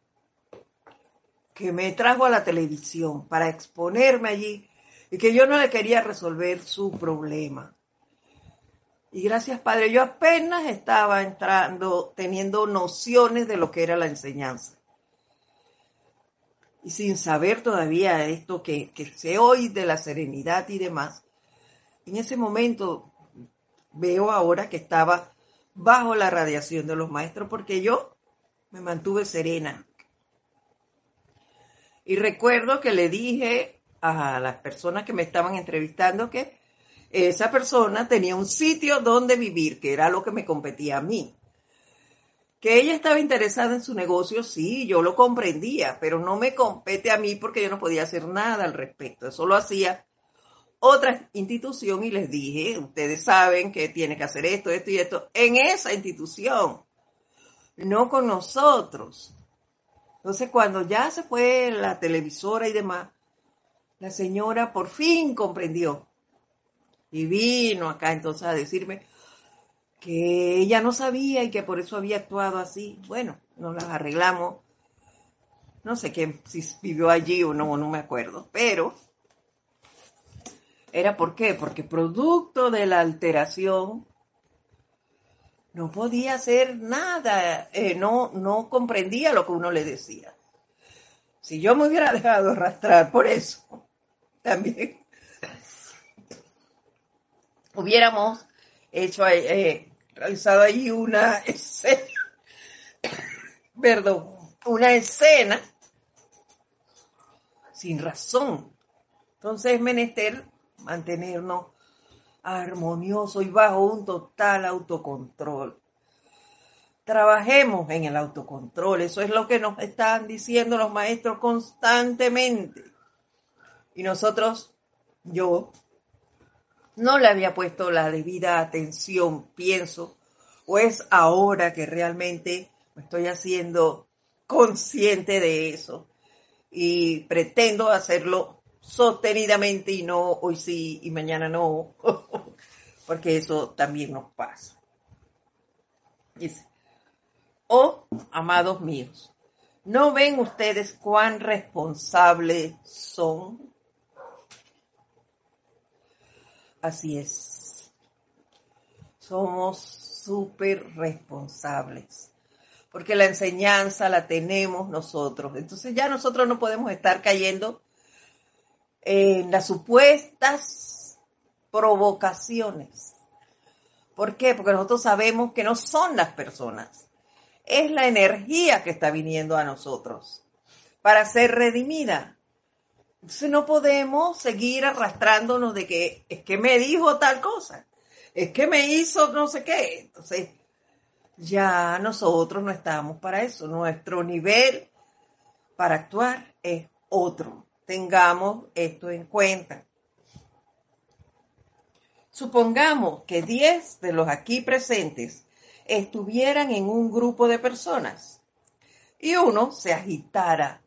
[1.54, 4.70] que me trajo a la televisión para exponerme allí
[5.12, 7.76] y que yo no le quería resolver su problema.
[9.12, 14.76] Y gracias, Padre, yo apenas estaba entrando, teniendo nociones de lo que era la enseñanza.
[16.84, 21.24] Y sin saber todavía esto que, que sé hoy de la serenidad y demás,
[22.06, 23.12] en ese momento
[23.94, 25.34] veo ahora que estaba
[25.74, 28.16] bajo la radiación de los maestros porque yo
[28.72, 29.86] me mantuve serena.
[32.06, 36.60] Y recuerdo que le dije a las personas que me estaban entrevistando que
[37.10, 41.34] esa persona tenía un sitio donde vivir, que era lo que me competía a mí.
[42.64, 47.12] Que ella estaba interesada en su negocio, sí, yo lo comprendía, pero no me compete
[47.12, 49.28] a mí porque yo no podía hacer nada al respecto.
[49.28, 50.06] Eso lo hacía
[50.80, 55.30] otra institución y les dije, ustedes saben que tiene que hacer esto, esto y esto,
[55.34, 56.86] en esa institución,
[57.76, 59.36] no con nosotros.
[60.20, 63.10] Entonces, cuando ya se fue la televisora y demás,
[64.00, 66.08] la señora por fin comprendió
[67.12, 69.06] y vino acá entonces a decirme
[70.04, 73.00] que ella no sabía y que por eso había actuado así.
[73.08, 74.58] Bueno, nos las arreglamos.
[75.84, 78.94] No sé qué, si vivió allí o no, no me acuerdo, pero
[80.94, 84.06] era por qué, porque producto de la alteración
[85.74, 90.34] no podía hacer nada, eh, no, no comprendía lo que uno le decía.
[91.42, 93.86] Si yo me hubiera dejado arrastrar por eso,
[94.42, 95.04] también
[97.76, 98.46] hubiéramos
[98.92, 102.04] hecho, eh, realizado ahí una escena,
[103.80, 104.36] perdón,
[104.66, 105.60] una escena
[107.74, 108.72] sin razón.
[109.36, 110.46] Entonces es menester
[110.78, 111.66] mantenernos
[112.44, 115.80] armonioso y bajo un total autocontrol.
[117.04, 122.84] Trabajemos en el autocontrol, eso es lo que nos están diciendo los maestros constantemente.
[123.94, 124.74] Y nosotros,
[125.24, 125.74] yo,
[126.96, 130.18] no le había puesto la debida atención, pienso,
[130.66, 134.08] o es ahora que realmente me estoy haciendo
[134.48, 136.08] consciente de eso
[136.70, 141.96] y pretendo hacerlo sostenidamente y no hoy sí y mañana no,
[143.08, 144.80] porque eso también nos pasa.
[146.36, 146.68] Dice,
[147.68, 149.34] oh, amados míos,
[149.86, 153.73] ¿no ven ustedes cuán responsables son?
[156.84, 157.92] Así es.
[159.18, 162.30] Somos súper responsables
[162.92, 165.54] porque la enseñanza la tenemos nosotros.
[165.56, 167.82] Entonces ya nosotros no podemos estar cayendo
[169.02, 171.18] en las supuestas
[171.72, 173.16] provocaciones.
[174.14, 174.54] ¿Por qué?
[174.54, 177.08] Porque nosotros sabemos que no son las personas,
[177.66, 180.44] es la energía que está viniendo a nosotros
[181.02, 182.33] para ser redimida.
[183.24, 187.88] Entonces no podemos seguir arrastrándonos de que es que me dijo tal cosa,
[188.34, 190.00] es que me hizo no sé qué.
[190.02, 190.50] Entonces,
[191.38, 193.66] ya nosotros no estamos para eso.
[193.68, 194.90] Nuestro nivel
[195.78, 197.66] para actuar es otro.
[197.86, 199.86] Tengamos esto en cuenta.
[202.30, 205.46] Supongamos que 10 de los aquí presentes
[205.86, 208.42] estuvieran en un grupo de personas
[209.18, 210.83] y uno se agitara,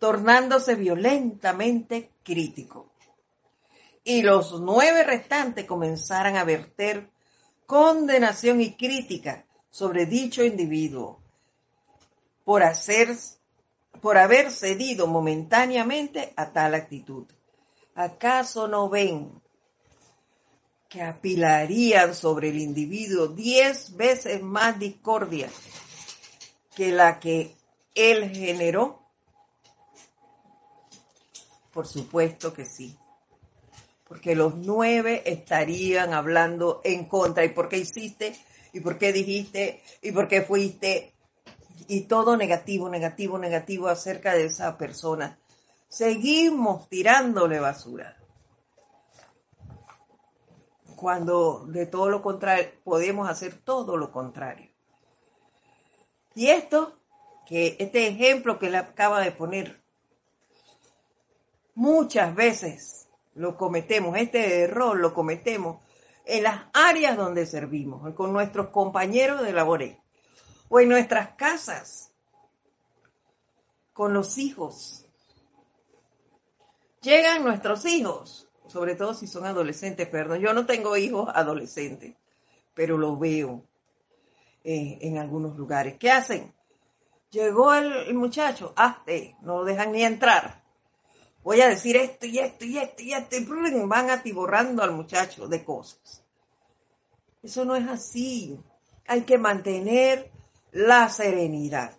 [0.00, 2.90] tornándose violentamente crítico.
[4.02, 7.10] Y los nueve restantes comenzaran a verter
[7.66, 11.20] condenación y crítica sobre dicho individuo
[12.44, 13.14] por hacer
[14.00, 17.26] por haber cedido momentáneamente a tal actitud.
[17.94, 19.30] ¿Acaso no ven
[20.88, 25.50] que apilarían sobre el individuo diez veces más discordia
[26.74, 27.54] que la que
[27.94, 28.99] él generó?
[31.72, 32.98] Por supuesto que sí
[34.10, 37.44] porque los nueve estarían hablando en contra.
[37.44, 38.34] ¿Y por qué hiciste?
[38.72, 39.84] ¿Y por qué dijiste?
[40.02, 41.14] ¿Y por qué fuiste?
[41.86, 45.38] Y todo negativo, negativo, negativo acerca de esa persona.
[45.86, 48.16] Seguimos tirándole basura.
[50.96, 54.72] Cuando de todo lo contrario, podemos hacer todo lo contrario.
[56.34, 56.98] Y esto,
[57.46, 59.80] que este ejemplo que le acaba de poner,
[61.74, 65.82] muchas veces lo cometemos, este error lo cometemos
[66.24, 69.96] en las áreas donde servimos, con nuestros compañeros de labores,
[70.68, 72.12] o en nuestras casas,
[73.92, 75.06] con los hijos.
[77.00, 82.14] Llegan nuestros hijos, sobre todo si son adolescentes, perdón, yo no tengo hijos adolescentes,
[82.74, 83.64] pero lo veo
[84.62, 85.96] eh, en algunos lugares.
[85.98, 86.54] ¿Qué hacen?
[87.30, 90.59] Llegó el, el muchacho, hazte, no lo dejan ni entrar
[91.42, 95.48] voy a decir esto y esto y esto y esto, y van atiborrando al muchacho
[95.48, 96.24] de cosas.
[97.42, 98.60] Eso no es así.
[99.06, 100.30] Hay que mantener
[100.72, 101.96] la serenidad.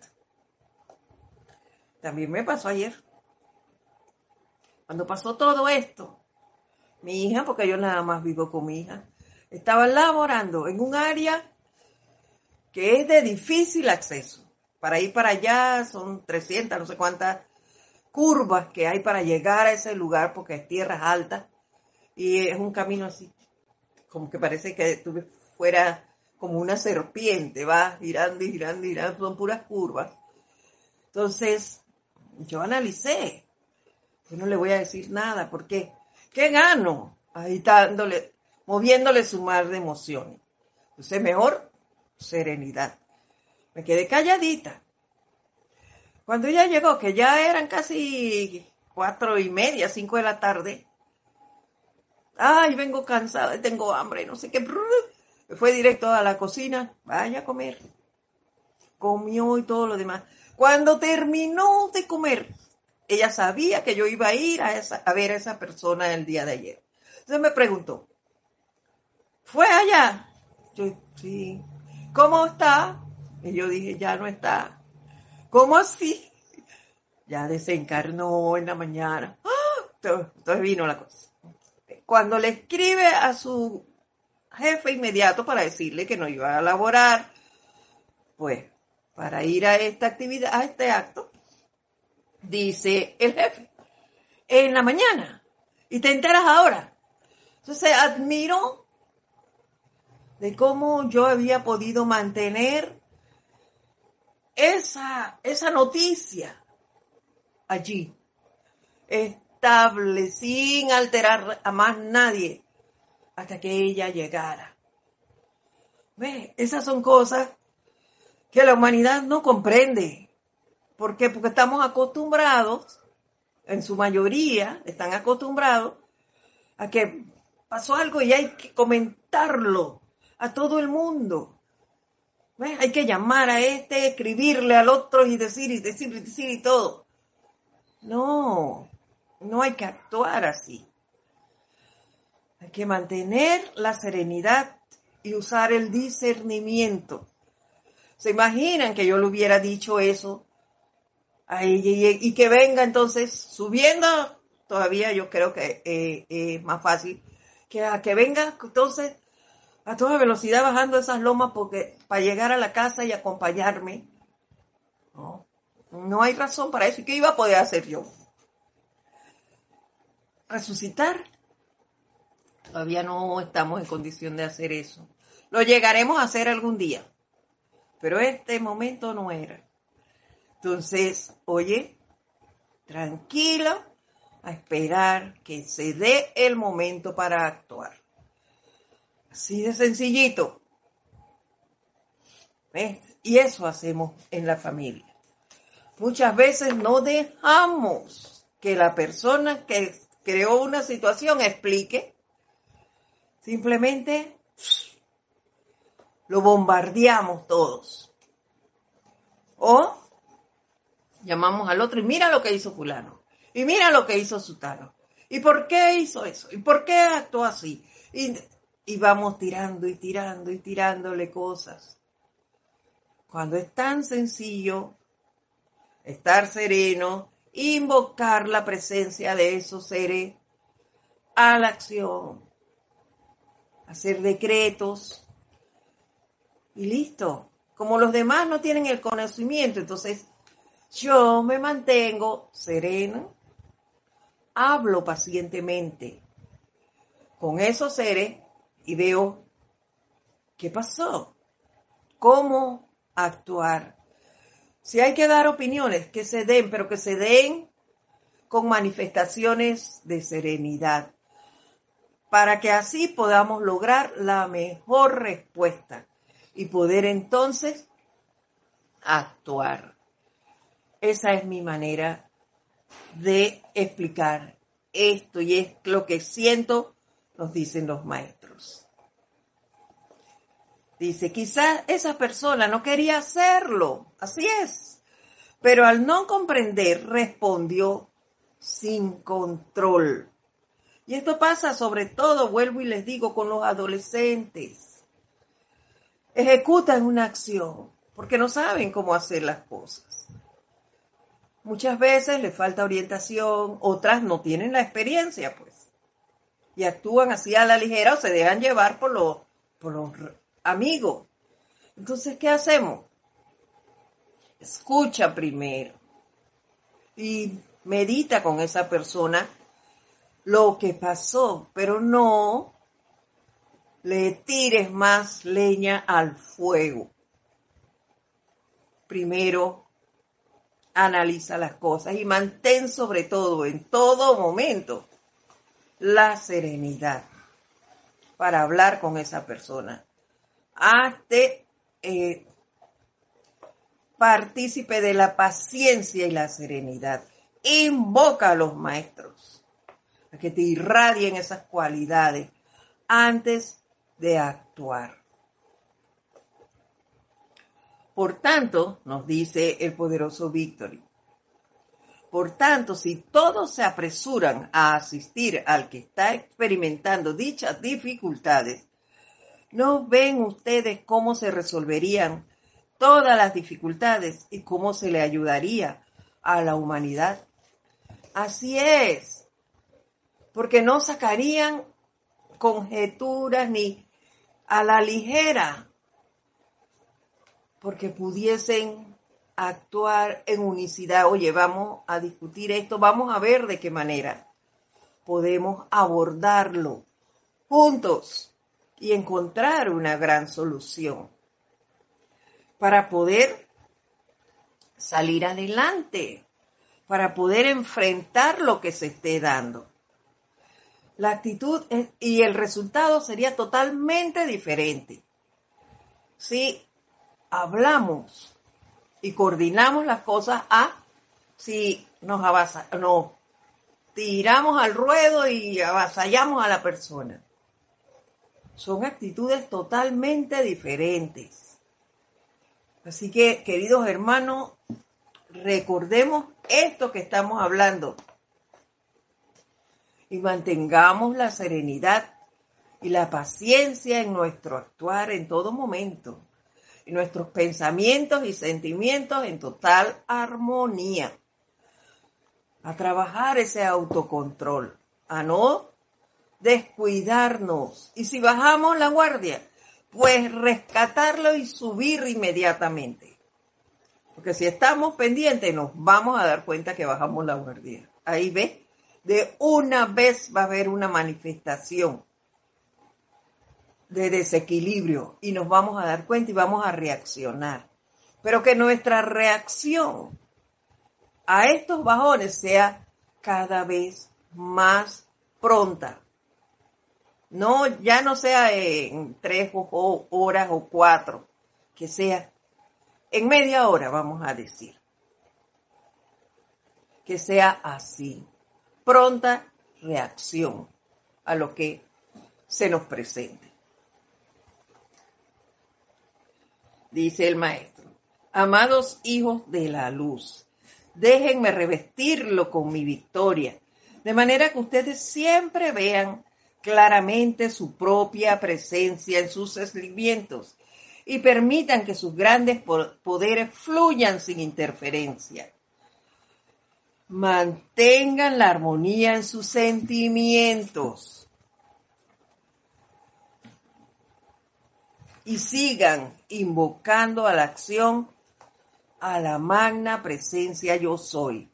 [2.00, 2.94] También me pasó ayer.
[4.86, 6.18] Cuando pasó todo esto,
[7.02, 9.04] mi hija, porque yo nada más vivo con mi hija,
[9.50, 11.50] estaba laborando en un área
[12.72, 14.42] que es de difícil acceso.
[14.80, 17.40] Para ir para allá son 300, no sé cuántas
[18.12, 21.48] curvas que hay para llegar a ese lugar porque es tierra alta
[22.14, 23.32] y es un camino así,
[24.08, 25.24] como que parece que tú
[25.56, 26.04] fuera
[26.38, 30.12] como una serpiente, va girando y girando y girando, son puras curvas.
[31.06, 31.82] Entonces,
[32.38, 33.46] yo analicé,
[34.30, 35.92] yo no le voy a decir nada, porque
[36.32, 37.16] ¿qué gano?
[37.32, 38.32] Agitándole,
[38.66, 40.40] moviéndole su mar de emociones.
[40.90, 41.70] Entonces, mejor
[42.18, 42.98] serenidad.
[43.74, 44.82] Me quedé calladita.
[46.24, 50.86] Cuando ella llegó, que ya eran casi cuatro y media, cinco de la tarde,
[52.36, 54.64] ay, vengo cansada, tengo hambre, no sé qué,
[55.56, 57.78] fue directo a la cocina, vaya a comer.
[58.98, 60.22] Comió y todo lo demás.
[60.56, 62.48] Cuando terminó de comer,
[63.08, 66.52] ella sabía que yo iba a ir a, ver a esa persona el día de
[66.52, 66.82] ayer.
[67.20, 68.08] Entonces me preguntó,
[69.44, 70.28] ¿fue allá?
[70.74, 71.62] Yo, sí.
[72.14, 73.00] ¿Cómo está?
[73.42, 74.81] Y yo dije, ya no está.
[75.52, 76.32] ¿Cómo así?
[77.26, 79.38] Ya desencarnó en la mañana.
[79.44, 79.86] ¡Ah!
[79.96, 81.30] Entonces vino la cosa.
[82.06, 83.84] Cuando le escribe a su
[84.50, 87.30] jefe inmediato para decirle que no iba a laborar,
[88.38, 88.64] pues
[89.14, 91.30] para ir a esta actividad, a este acto,
[92.40, 93.70] dice el jefe,
[94.48, 95.44] en la mañana,
[95.90, 96.94] y te enteras ahora.
[97.58, 98.86] Entonces admiro
[100.40, 103.01] de cómo yo había podido mantener
[104.56, 106.62] esa, esa noticia
[107.68, 108.14] allí,
[109.08, 112.62] estable, sin alterar a más nadie,
[113.36, 114.76] hasta que ella llegara.
[116.16, 116.54] ¿Ve?
[116.56, 117.48] Esas son cosas
[118.50, 120.28] que la humanidad no comprende.
[120.96, 121.30] ¿Por qué?
[121.30, 123.00] Porque estamos acostumbrados,
[123.64, 125.94] en su mayoría, están acostumbrados
[126.76, 127.24] a que
[127.68, 130.02] pasó algo y hay que comentarlo
[130.38, 131.61] a todo el mundo.
[132.58, 136.62] Hay que llamar a este, escribirle al otro y decir y decir y decir y
[136.62, 137.06] todo.
[138.02, 138.88] No,
[139.40, 140.86] no hay que actuar así.
[142.60, 144.76] Hay que mantener la serenidad
[145.22, 147.26] y usar el discernimiento.
[148.16, 150.46] ¿Se imaginan que yo le hubiera dicho eso
[151.48, 154.06] a ella y, que venga entonces subiendo?
[154.68, 157.20] Todavía yo creo que eh, es más fácil
[157.68, 159.16] que, que venga entonces
[159.84, 164.06] a toda velocidad bajando esas lomas porque para llegar a la casa y acompañarme.
[165.14, 165.46] No,
[165.90, 167.00] no hay razón para eso.
[167.00, 168.04] ¿Y qué iba a poder hacer yo?
[170.48, 171.24] Resucitar.
[172.64, 175.06] Todavía no estamos en condición de hacer eso.
[175.50, 177.04] Lo llegaremos a hacer algún día
[178.02, 179.64] pero este momento no era.
[180.56, 181.96] Entonces, oye,
[182.84, 183.80] tranquilo,
[184.42, 188.01] a esperar que se dé el momento para actuar.
[189.32, 190.60] Así de sencillito.
[193.22, 195.06] Y eso hacemos en la familia.
[195.98, 202.14] Muchas veces no dejamos que la persona que creó una situación explique.
[203.40, 204.36] Simplemente
[206.28, 208.12] lo bombardeamos todos.
[209.56, 209.96] O
[211.22, 213.22] llamamos al otro y mira lo que hizo fulano.
[213.54, 214.94] Y mira lo que hizo sutano.
[215.30, 216.48] ¿Y por qué hizo eso?
[216.50, 217.82] ¿Y por qué actuó así?
[218.12, 218.34] Y,
[218.84, 221.98] y vamos tirando y tirando y tirándole cosas.
[223.28, 224.94] Cuando es tan sencillo
[226.04, 230.34] estar sereno, invocar la presencia de esos seres
[231.34, 232.42] a la acción,
[233.86, 235.26] hacer decretos,
[236.74, 237.48] y listo.
[237.74, 240.26] Como los demás no tienen el conocimiento, entonces
[240.92, 243.34] yo me mantengo sereno,
[244.54, 246.20] hablo pacientemente
[247.40, 248.36] con esos seres
[248.84, 249.44] y veo
[250.56, 251.34] qué pasó,
[252.18, 253.96] cómo actuar.
[254.82, 257.70] Si hay que dar opiniones, que se den, pero que se den
[258.48, 261.12] con manifestaciones de serenidad,
[262.30, 266.06] para que así podamos lograr la mejor respuesta
[266.54, 267.88] y poder entonces
[269.02, 269.96] actuar.
[271.00, 272.30] Esa es mi manera
[273.14, 274.56] de explicar
[274.92, 276.94] esto y es lo que siento,
[277.36, 278.41] nos dicen los maestros.
[281.02, 285.02] Dice, quizás esa persona no quería hacerlo, así es,
[285.60, 288.08] pero al no comprender respondió
[288.60, 290.30] sin control.
[291.04, 295.02] Y esto pasa sobre todo, vuelvo y les digo, con los adolescentes
[296.36, 300.28] ejecutan una acción porque no saben cómo hacer las cosas.
[301.64, 305.90] Muchas veces les falta orientación, otras no tienen la experiencia, pues,
[306.76, 309.38] y actúan así a la ligera o se dejan llevar por los,
[309.80, 310.12] por los
[310.62, 311.26] amigos.
[311.96, 313.04] Entonces, ¿qué hacemos?
[314.60, 315.94] Escucha primero
[317.16, 319.48] y medita con esa persona
[320.44, 322.72] lo que pasó, pero no
[324.02, 327.10] le tires más leña al fuego.
[329.06, 329.86] Primero,
[330.94, 335.06] analiza las cosas y mantén sobre todo, en todo momento,
[335.98, 337.24] la serenidad
[338.36, 340.04] para hablar con esa persona.
[340.74, 341.66] Hazte
[342.02, 342.46] eh,
[344.18, 347.24] partícipe de la paciencia y la serenidad.
[347.62, 349.64] Invoca a los maestros
[350.32, 352.50] a que te irradien esas cualidades
[353.06, 353.82] antes
[354.18, 355.16] de actuar.
[358.14, 361.02] Por tanto, nos dice el poderoso Victory,
[362.32, 368.88] por tanto, si todos se apresuran a asistir al que está experimentando dichas dificultades,
[369.72, 372.46] ¿no ven ustedes cómo se resolverían
[372.98, 376.04] todas las dificultades y cómo se le ayudaría
[376.42, 377.44] a la humanidad?
[378.34, 379.48] Así es,
[380.52, 381.82] porque no sacarían
[382.58, 384.06] conjeturas ni
[384.66, 385.88] a la ligera,
[387.80, 389.16] porque pudiesen
[389.56, 391.26] actuar en unicidad.
[391.26, 394.48] Oye, vamos a discutir esto, vamos a ver de qué manera
[395.24, 397.04] podemos abordarlo
[397.68, 398.51] juntos
[399.02, 401.28] y encontrar una gran solución
[402.78, 403.66] para poder
[404.96, 406.46] salir adelante,
[407.08, 409.90] para poder enfrentar lo que se esté dando.
[411.16, 411.82] La actitud
[412.20, 415.20] y el resultado sería totalmente diferente.
[416.36, 416.80] Si
[417.50, 418.56] hablamos
[419.20, 420.94] y coordinamos las cosas a
[421.56, 422.40] si nos,
[423.00, 423.32] nos
[424.14, 427.42] tiramos al ruedo y avasallamos a la persona.
[428.74, 431.78] Son actitudes totalmente diferentes.
[433.04, 434.72] Así que, queridos hermanos,
[435.50, 438.16] recordemos esto que estamos hablando
[440.30, 442.34] y mantengamos la serenidad
[443.02, 446.40] y la paciencia en nuestro actuar en todo momento,
[447.04, 451.36] y nuestros pensamientos y sentimientos en total armonía.
[452.84, 454.96] A trabajar ese autocontrol,
[455.28, 455.91] a no
[456.62, 458.12] descuidarnos.
[458.14, 459.62] Y si bajamos la guardia,
[460.10, 463.38] pues rescatarlo y subir inmediatamente.
[464.34, 468.08] Porque si estamos pendientes, nos vamos a dar cuenta que bajamos la guardia.
[468.24, 468.86] Ahí ve,
[469.24, 472.24] de una vez va a haber una manifestación
[474.08, 477.88] de desequilibrio y nos vamos a dar cuenta y vamos a reaccionar.
[478.42, 480.38] Pero que nuestra reacción
[481.46, 483.06] a estos bajones sea
[483.40, 485.26] cada vez más
[485.60, 486.21] pronta.
[487.52, 491.46] No, ya no sea en tres horas o cuatro,
[491.94, 492.50] que sea
[493.30, 494.98] en media hora, vamos a decir.
[497.26, 498.46] Que sea así
[499.04, 500.88] pronta reacción
[501.44, 502.02] a lo que
[502.66, 503.70] se nos presente.
[507.10, 508.06] Dice el maestro,
[508.52, 510.66] amados hijos de la luz,
[511.14, 513.78] déjenme revestirlo con mi victoria,
[514.24, 516.42] de manera que ustedes siempre vean
[516.82, 520.76] claramente su propia presencia en sus escribimientos
[521.24, 522.82] y permitan que sus grandes
[523.22, 525.72] poderes fluyan sin interferencia
[527.32, 531.48] mantengan la armonía en sus sentimientos
[535.46, 538.28] y sigan invocando a la acción
[539.18, 541.70] a la magna presencia yo soy.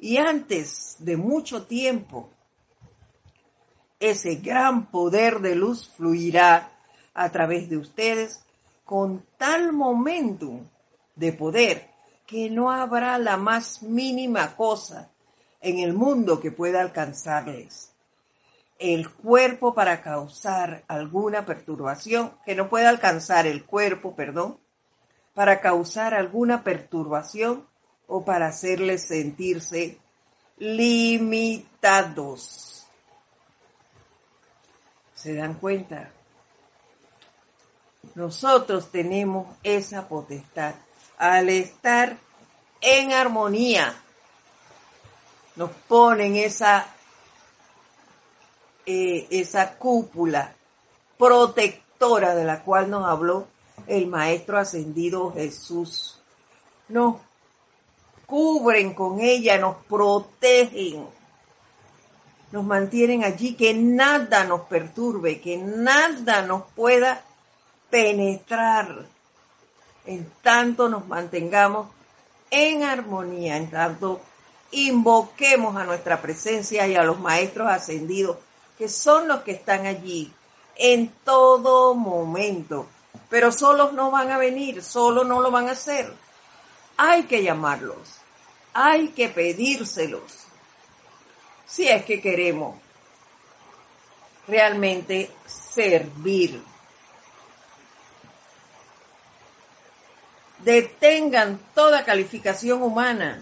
[0.00, 2.30] Y antes de mucho tiempo,
[4.00, 6.70] ese gran poder de luz fluirá
[7.14, 8.44] a través de ustedes
[8.84, 10.66] con tal momentum
[11.14, 11.88] de poder
[12.26, 15.10] que no habrá la más mínima cosa
[15.60, 17.92] en el mundo que pueda alcanzarles.
[18.78, 24.58] El cuerpo para causar alguna perturbación, que no pueda alcanzar el cuerpo, perdón,
[25.34, 27.66] para causar alguna perturbación
[28.06, 29.98] o para hacerles sentirse
[30.58, 31.64] limitados.
[35.26, 36.08] ¿Se dan cuenta?
[38.14, 40.76] Nosotros tenemos esa potestad
[41.18, 42.16] al estar
[42.80, 43.92] en armonía,
[45.56, 46.86] nos ponen esa,
[48.86, 50.54] eh, esa cúpula
[51.18, 53.48] protectora de la cual nos habló
[53.88, 56.20] el Maestro Ascendido Jesús.
[56.86, 57.16] Nos
[58.26, 61.08] cubren con ella, nos protegen,
[62.56, 67.22] nos mantienen allí, que nada nos perturbe, que nada nos pueda
[67.90, 69.04] penetrar
[70.06, 71.88] en tanto nos mantengamos
[72.50, 74.22] en armonía, en tanto
[74.70, 78.38] invoquemos a nuestra presencia y a los maestros ascendidos,
[78.78, 80.32] que son los que están allí
[80.76, 82.86] en todo momento.
[83.28, 86.10] Pero solos no van a venir, solos no lo van a hacer.
[86.96, 87.98] Hay que llamarlos,
[88.72, 90.45] hay que pedírselos,
[91.66, 92.76] si es que queremos
[94.46, 96.62] realmente servir.
[100.66, 103.40] detengan toda calificación humana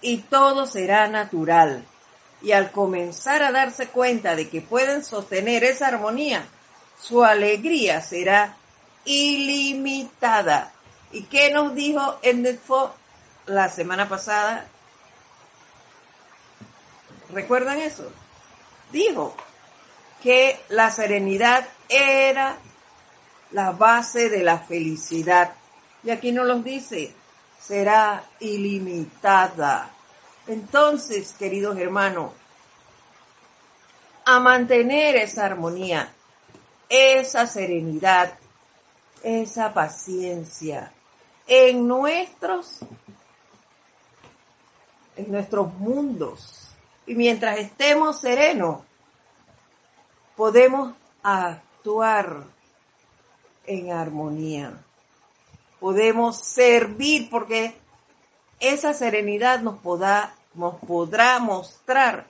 [0.00, 1.84] y todo será natural.
[2.40, 6.46] Y al comenzar a darse cuenta de que pueden sostener esa armonía,
[6.98, 8.56] su alegría será
[9.04, 10.72] ilimitada.
[11.12, 12.94] ¿Y qué nos dijo Endefo
[13.44, 14.66] la semana pasada?
[17.32, 18.10] ¿Recuerdan eso?
[18.92, 19.34] Dijo
[20.22, 22.56] que la serenidad era
[23.52, 25.52] la base de la felicidad.
[26.02, 27.14] Y aquí nos los dice,
[27.60, 29.90] será ilimitada.
[30.46, 32.32] Entonces, queridos hermanos,
[34.24, 36.12] a mantener esa armonía,
[36.88, 38.34] esa serenidad,
[39.22, 40.92] esa paciencia
[41.46, 42.80] en nuestros
[45.16, 46.59] en nuestros mundos.
[47.06, 48.82] Y mientras estemos serenos,
[50.36, 52.44] podemos actuar
[53.66, 54.72] en armonía.
[55.78, 57.74] Podemos servir porque
[58.58, 59.82] esa serenidad nos
[60.54, 62.26] nos podrá mostrar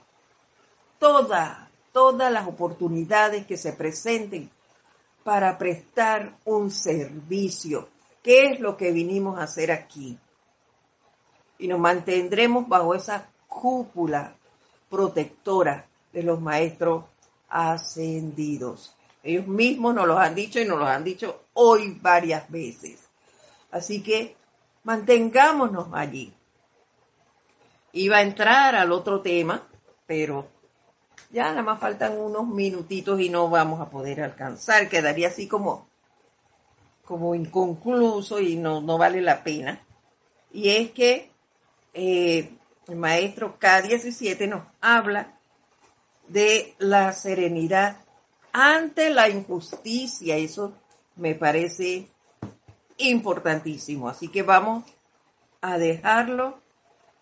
[0.98, 4.50] toda, todas las oportunidades que se presenten
[5.24, 7.88] para prestar un servicio.
[8.22, 10.18] ¿Qué es lo que vinimos a hacer aquí?
[11.58, 14.34] Y nos mantendremos bajo esa cúpula
[14.90, 17.04] protectora de los maestros
[17.48, 18.94] ascendidos.
[19.22, 23.08] Ellos mismos nos lo han dicho y nos lo han dicho hoy varias veces.
[23.70, 24.36] Así que
[24.84, 26.34] mantengámonos allí.
[27.92, 29.66] Iba a entrar al otro tema,
[30.06, 30.46] pero
[31.30, 34.88] ya nada más faltan unos minutitos y no vamos a poder alcanzar.
[34.88, 35.86] Quedaría así como,
[37.04, 39.80] como inconcluso y no, no vale la pena.
[40.52, 41.30] Y es que
[41.94, 42.52] eh,
[42.90, 45.38] el maestro K17 nos habla
[46.26, 47.98] de la serenidad
[48.52, 50.36] ante la injusticia.
[50.36, 50.72] Eso
[51.14, 52.08] me parece
[52.98, 54.08] importantísimo.
[54.08, 54.84] Así que vamos
[55.60, 56.58] a dejarlo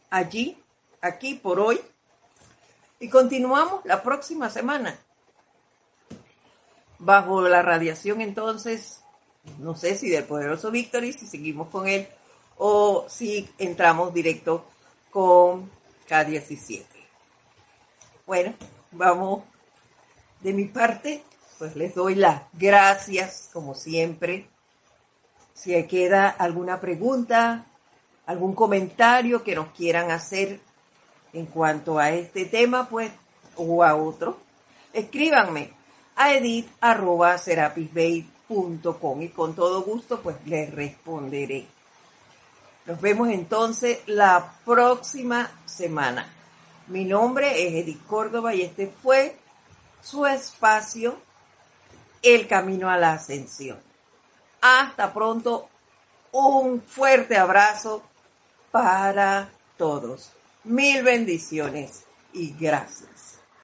[0.09, 0.57] allí,
[1.03, 1.79] aquí por hoy.
[2.99, 4.99] Y continuamos la próxima semana.
[6.99, 9.03] Bajo la radiación entonces,
[9.59, 12.09] no sé si del poderoso Victory, si seguimos con él,
[12.57, 14.65] o si entramos directo
[15.11, 15.71] con
[16.09, 16.85] K17.
[18.27, 18.55] Bueno,
[18.93, 19.43] vamos
[20.41, 21.25] de mi parte,
[21.59, 24.49] pues les doy las gracias, como siempre.
[25.55, 27.65] Si queda alguna pregunta,
[28.27, 30.61] algún comentario que nos quieran hacer
[31.33, 33.11] en cuanto a este tema, pues,
[33.57, 34.37] o a otro,
[34.93, 35.73] escríbanme
[36.15, 41.67] a edit.serapisbay.com y con todo gusto, pues, les responderé.
[42.89, 46.27] Nos vemos entonces la próxima semana.
[46.87, 49.37] Mi nombre es Edith Córdoba y este fue
[50.01, 51.21] su espacio,
[52.23, 53.79] El Camino a la Ascensión.
[54.63, 55.69] Hasta pronto,
[56.33, 58.03] un fuerte abrazo
[58.71, 60.33] para todos.
[60.65, 63.18] Mil bendiciones y gracias.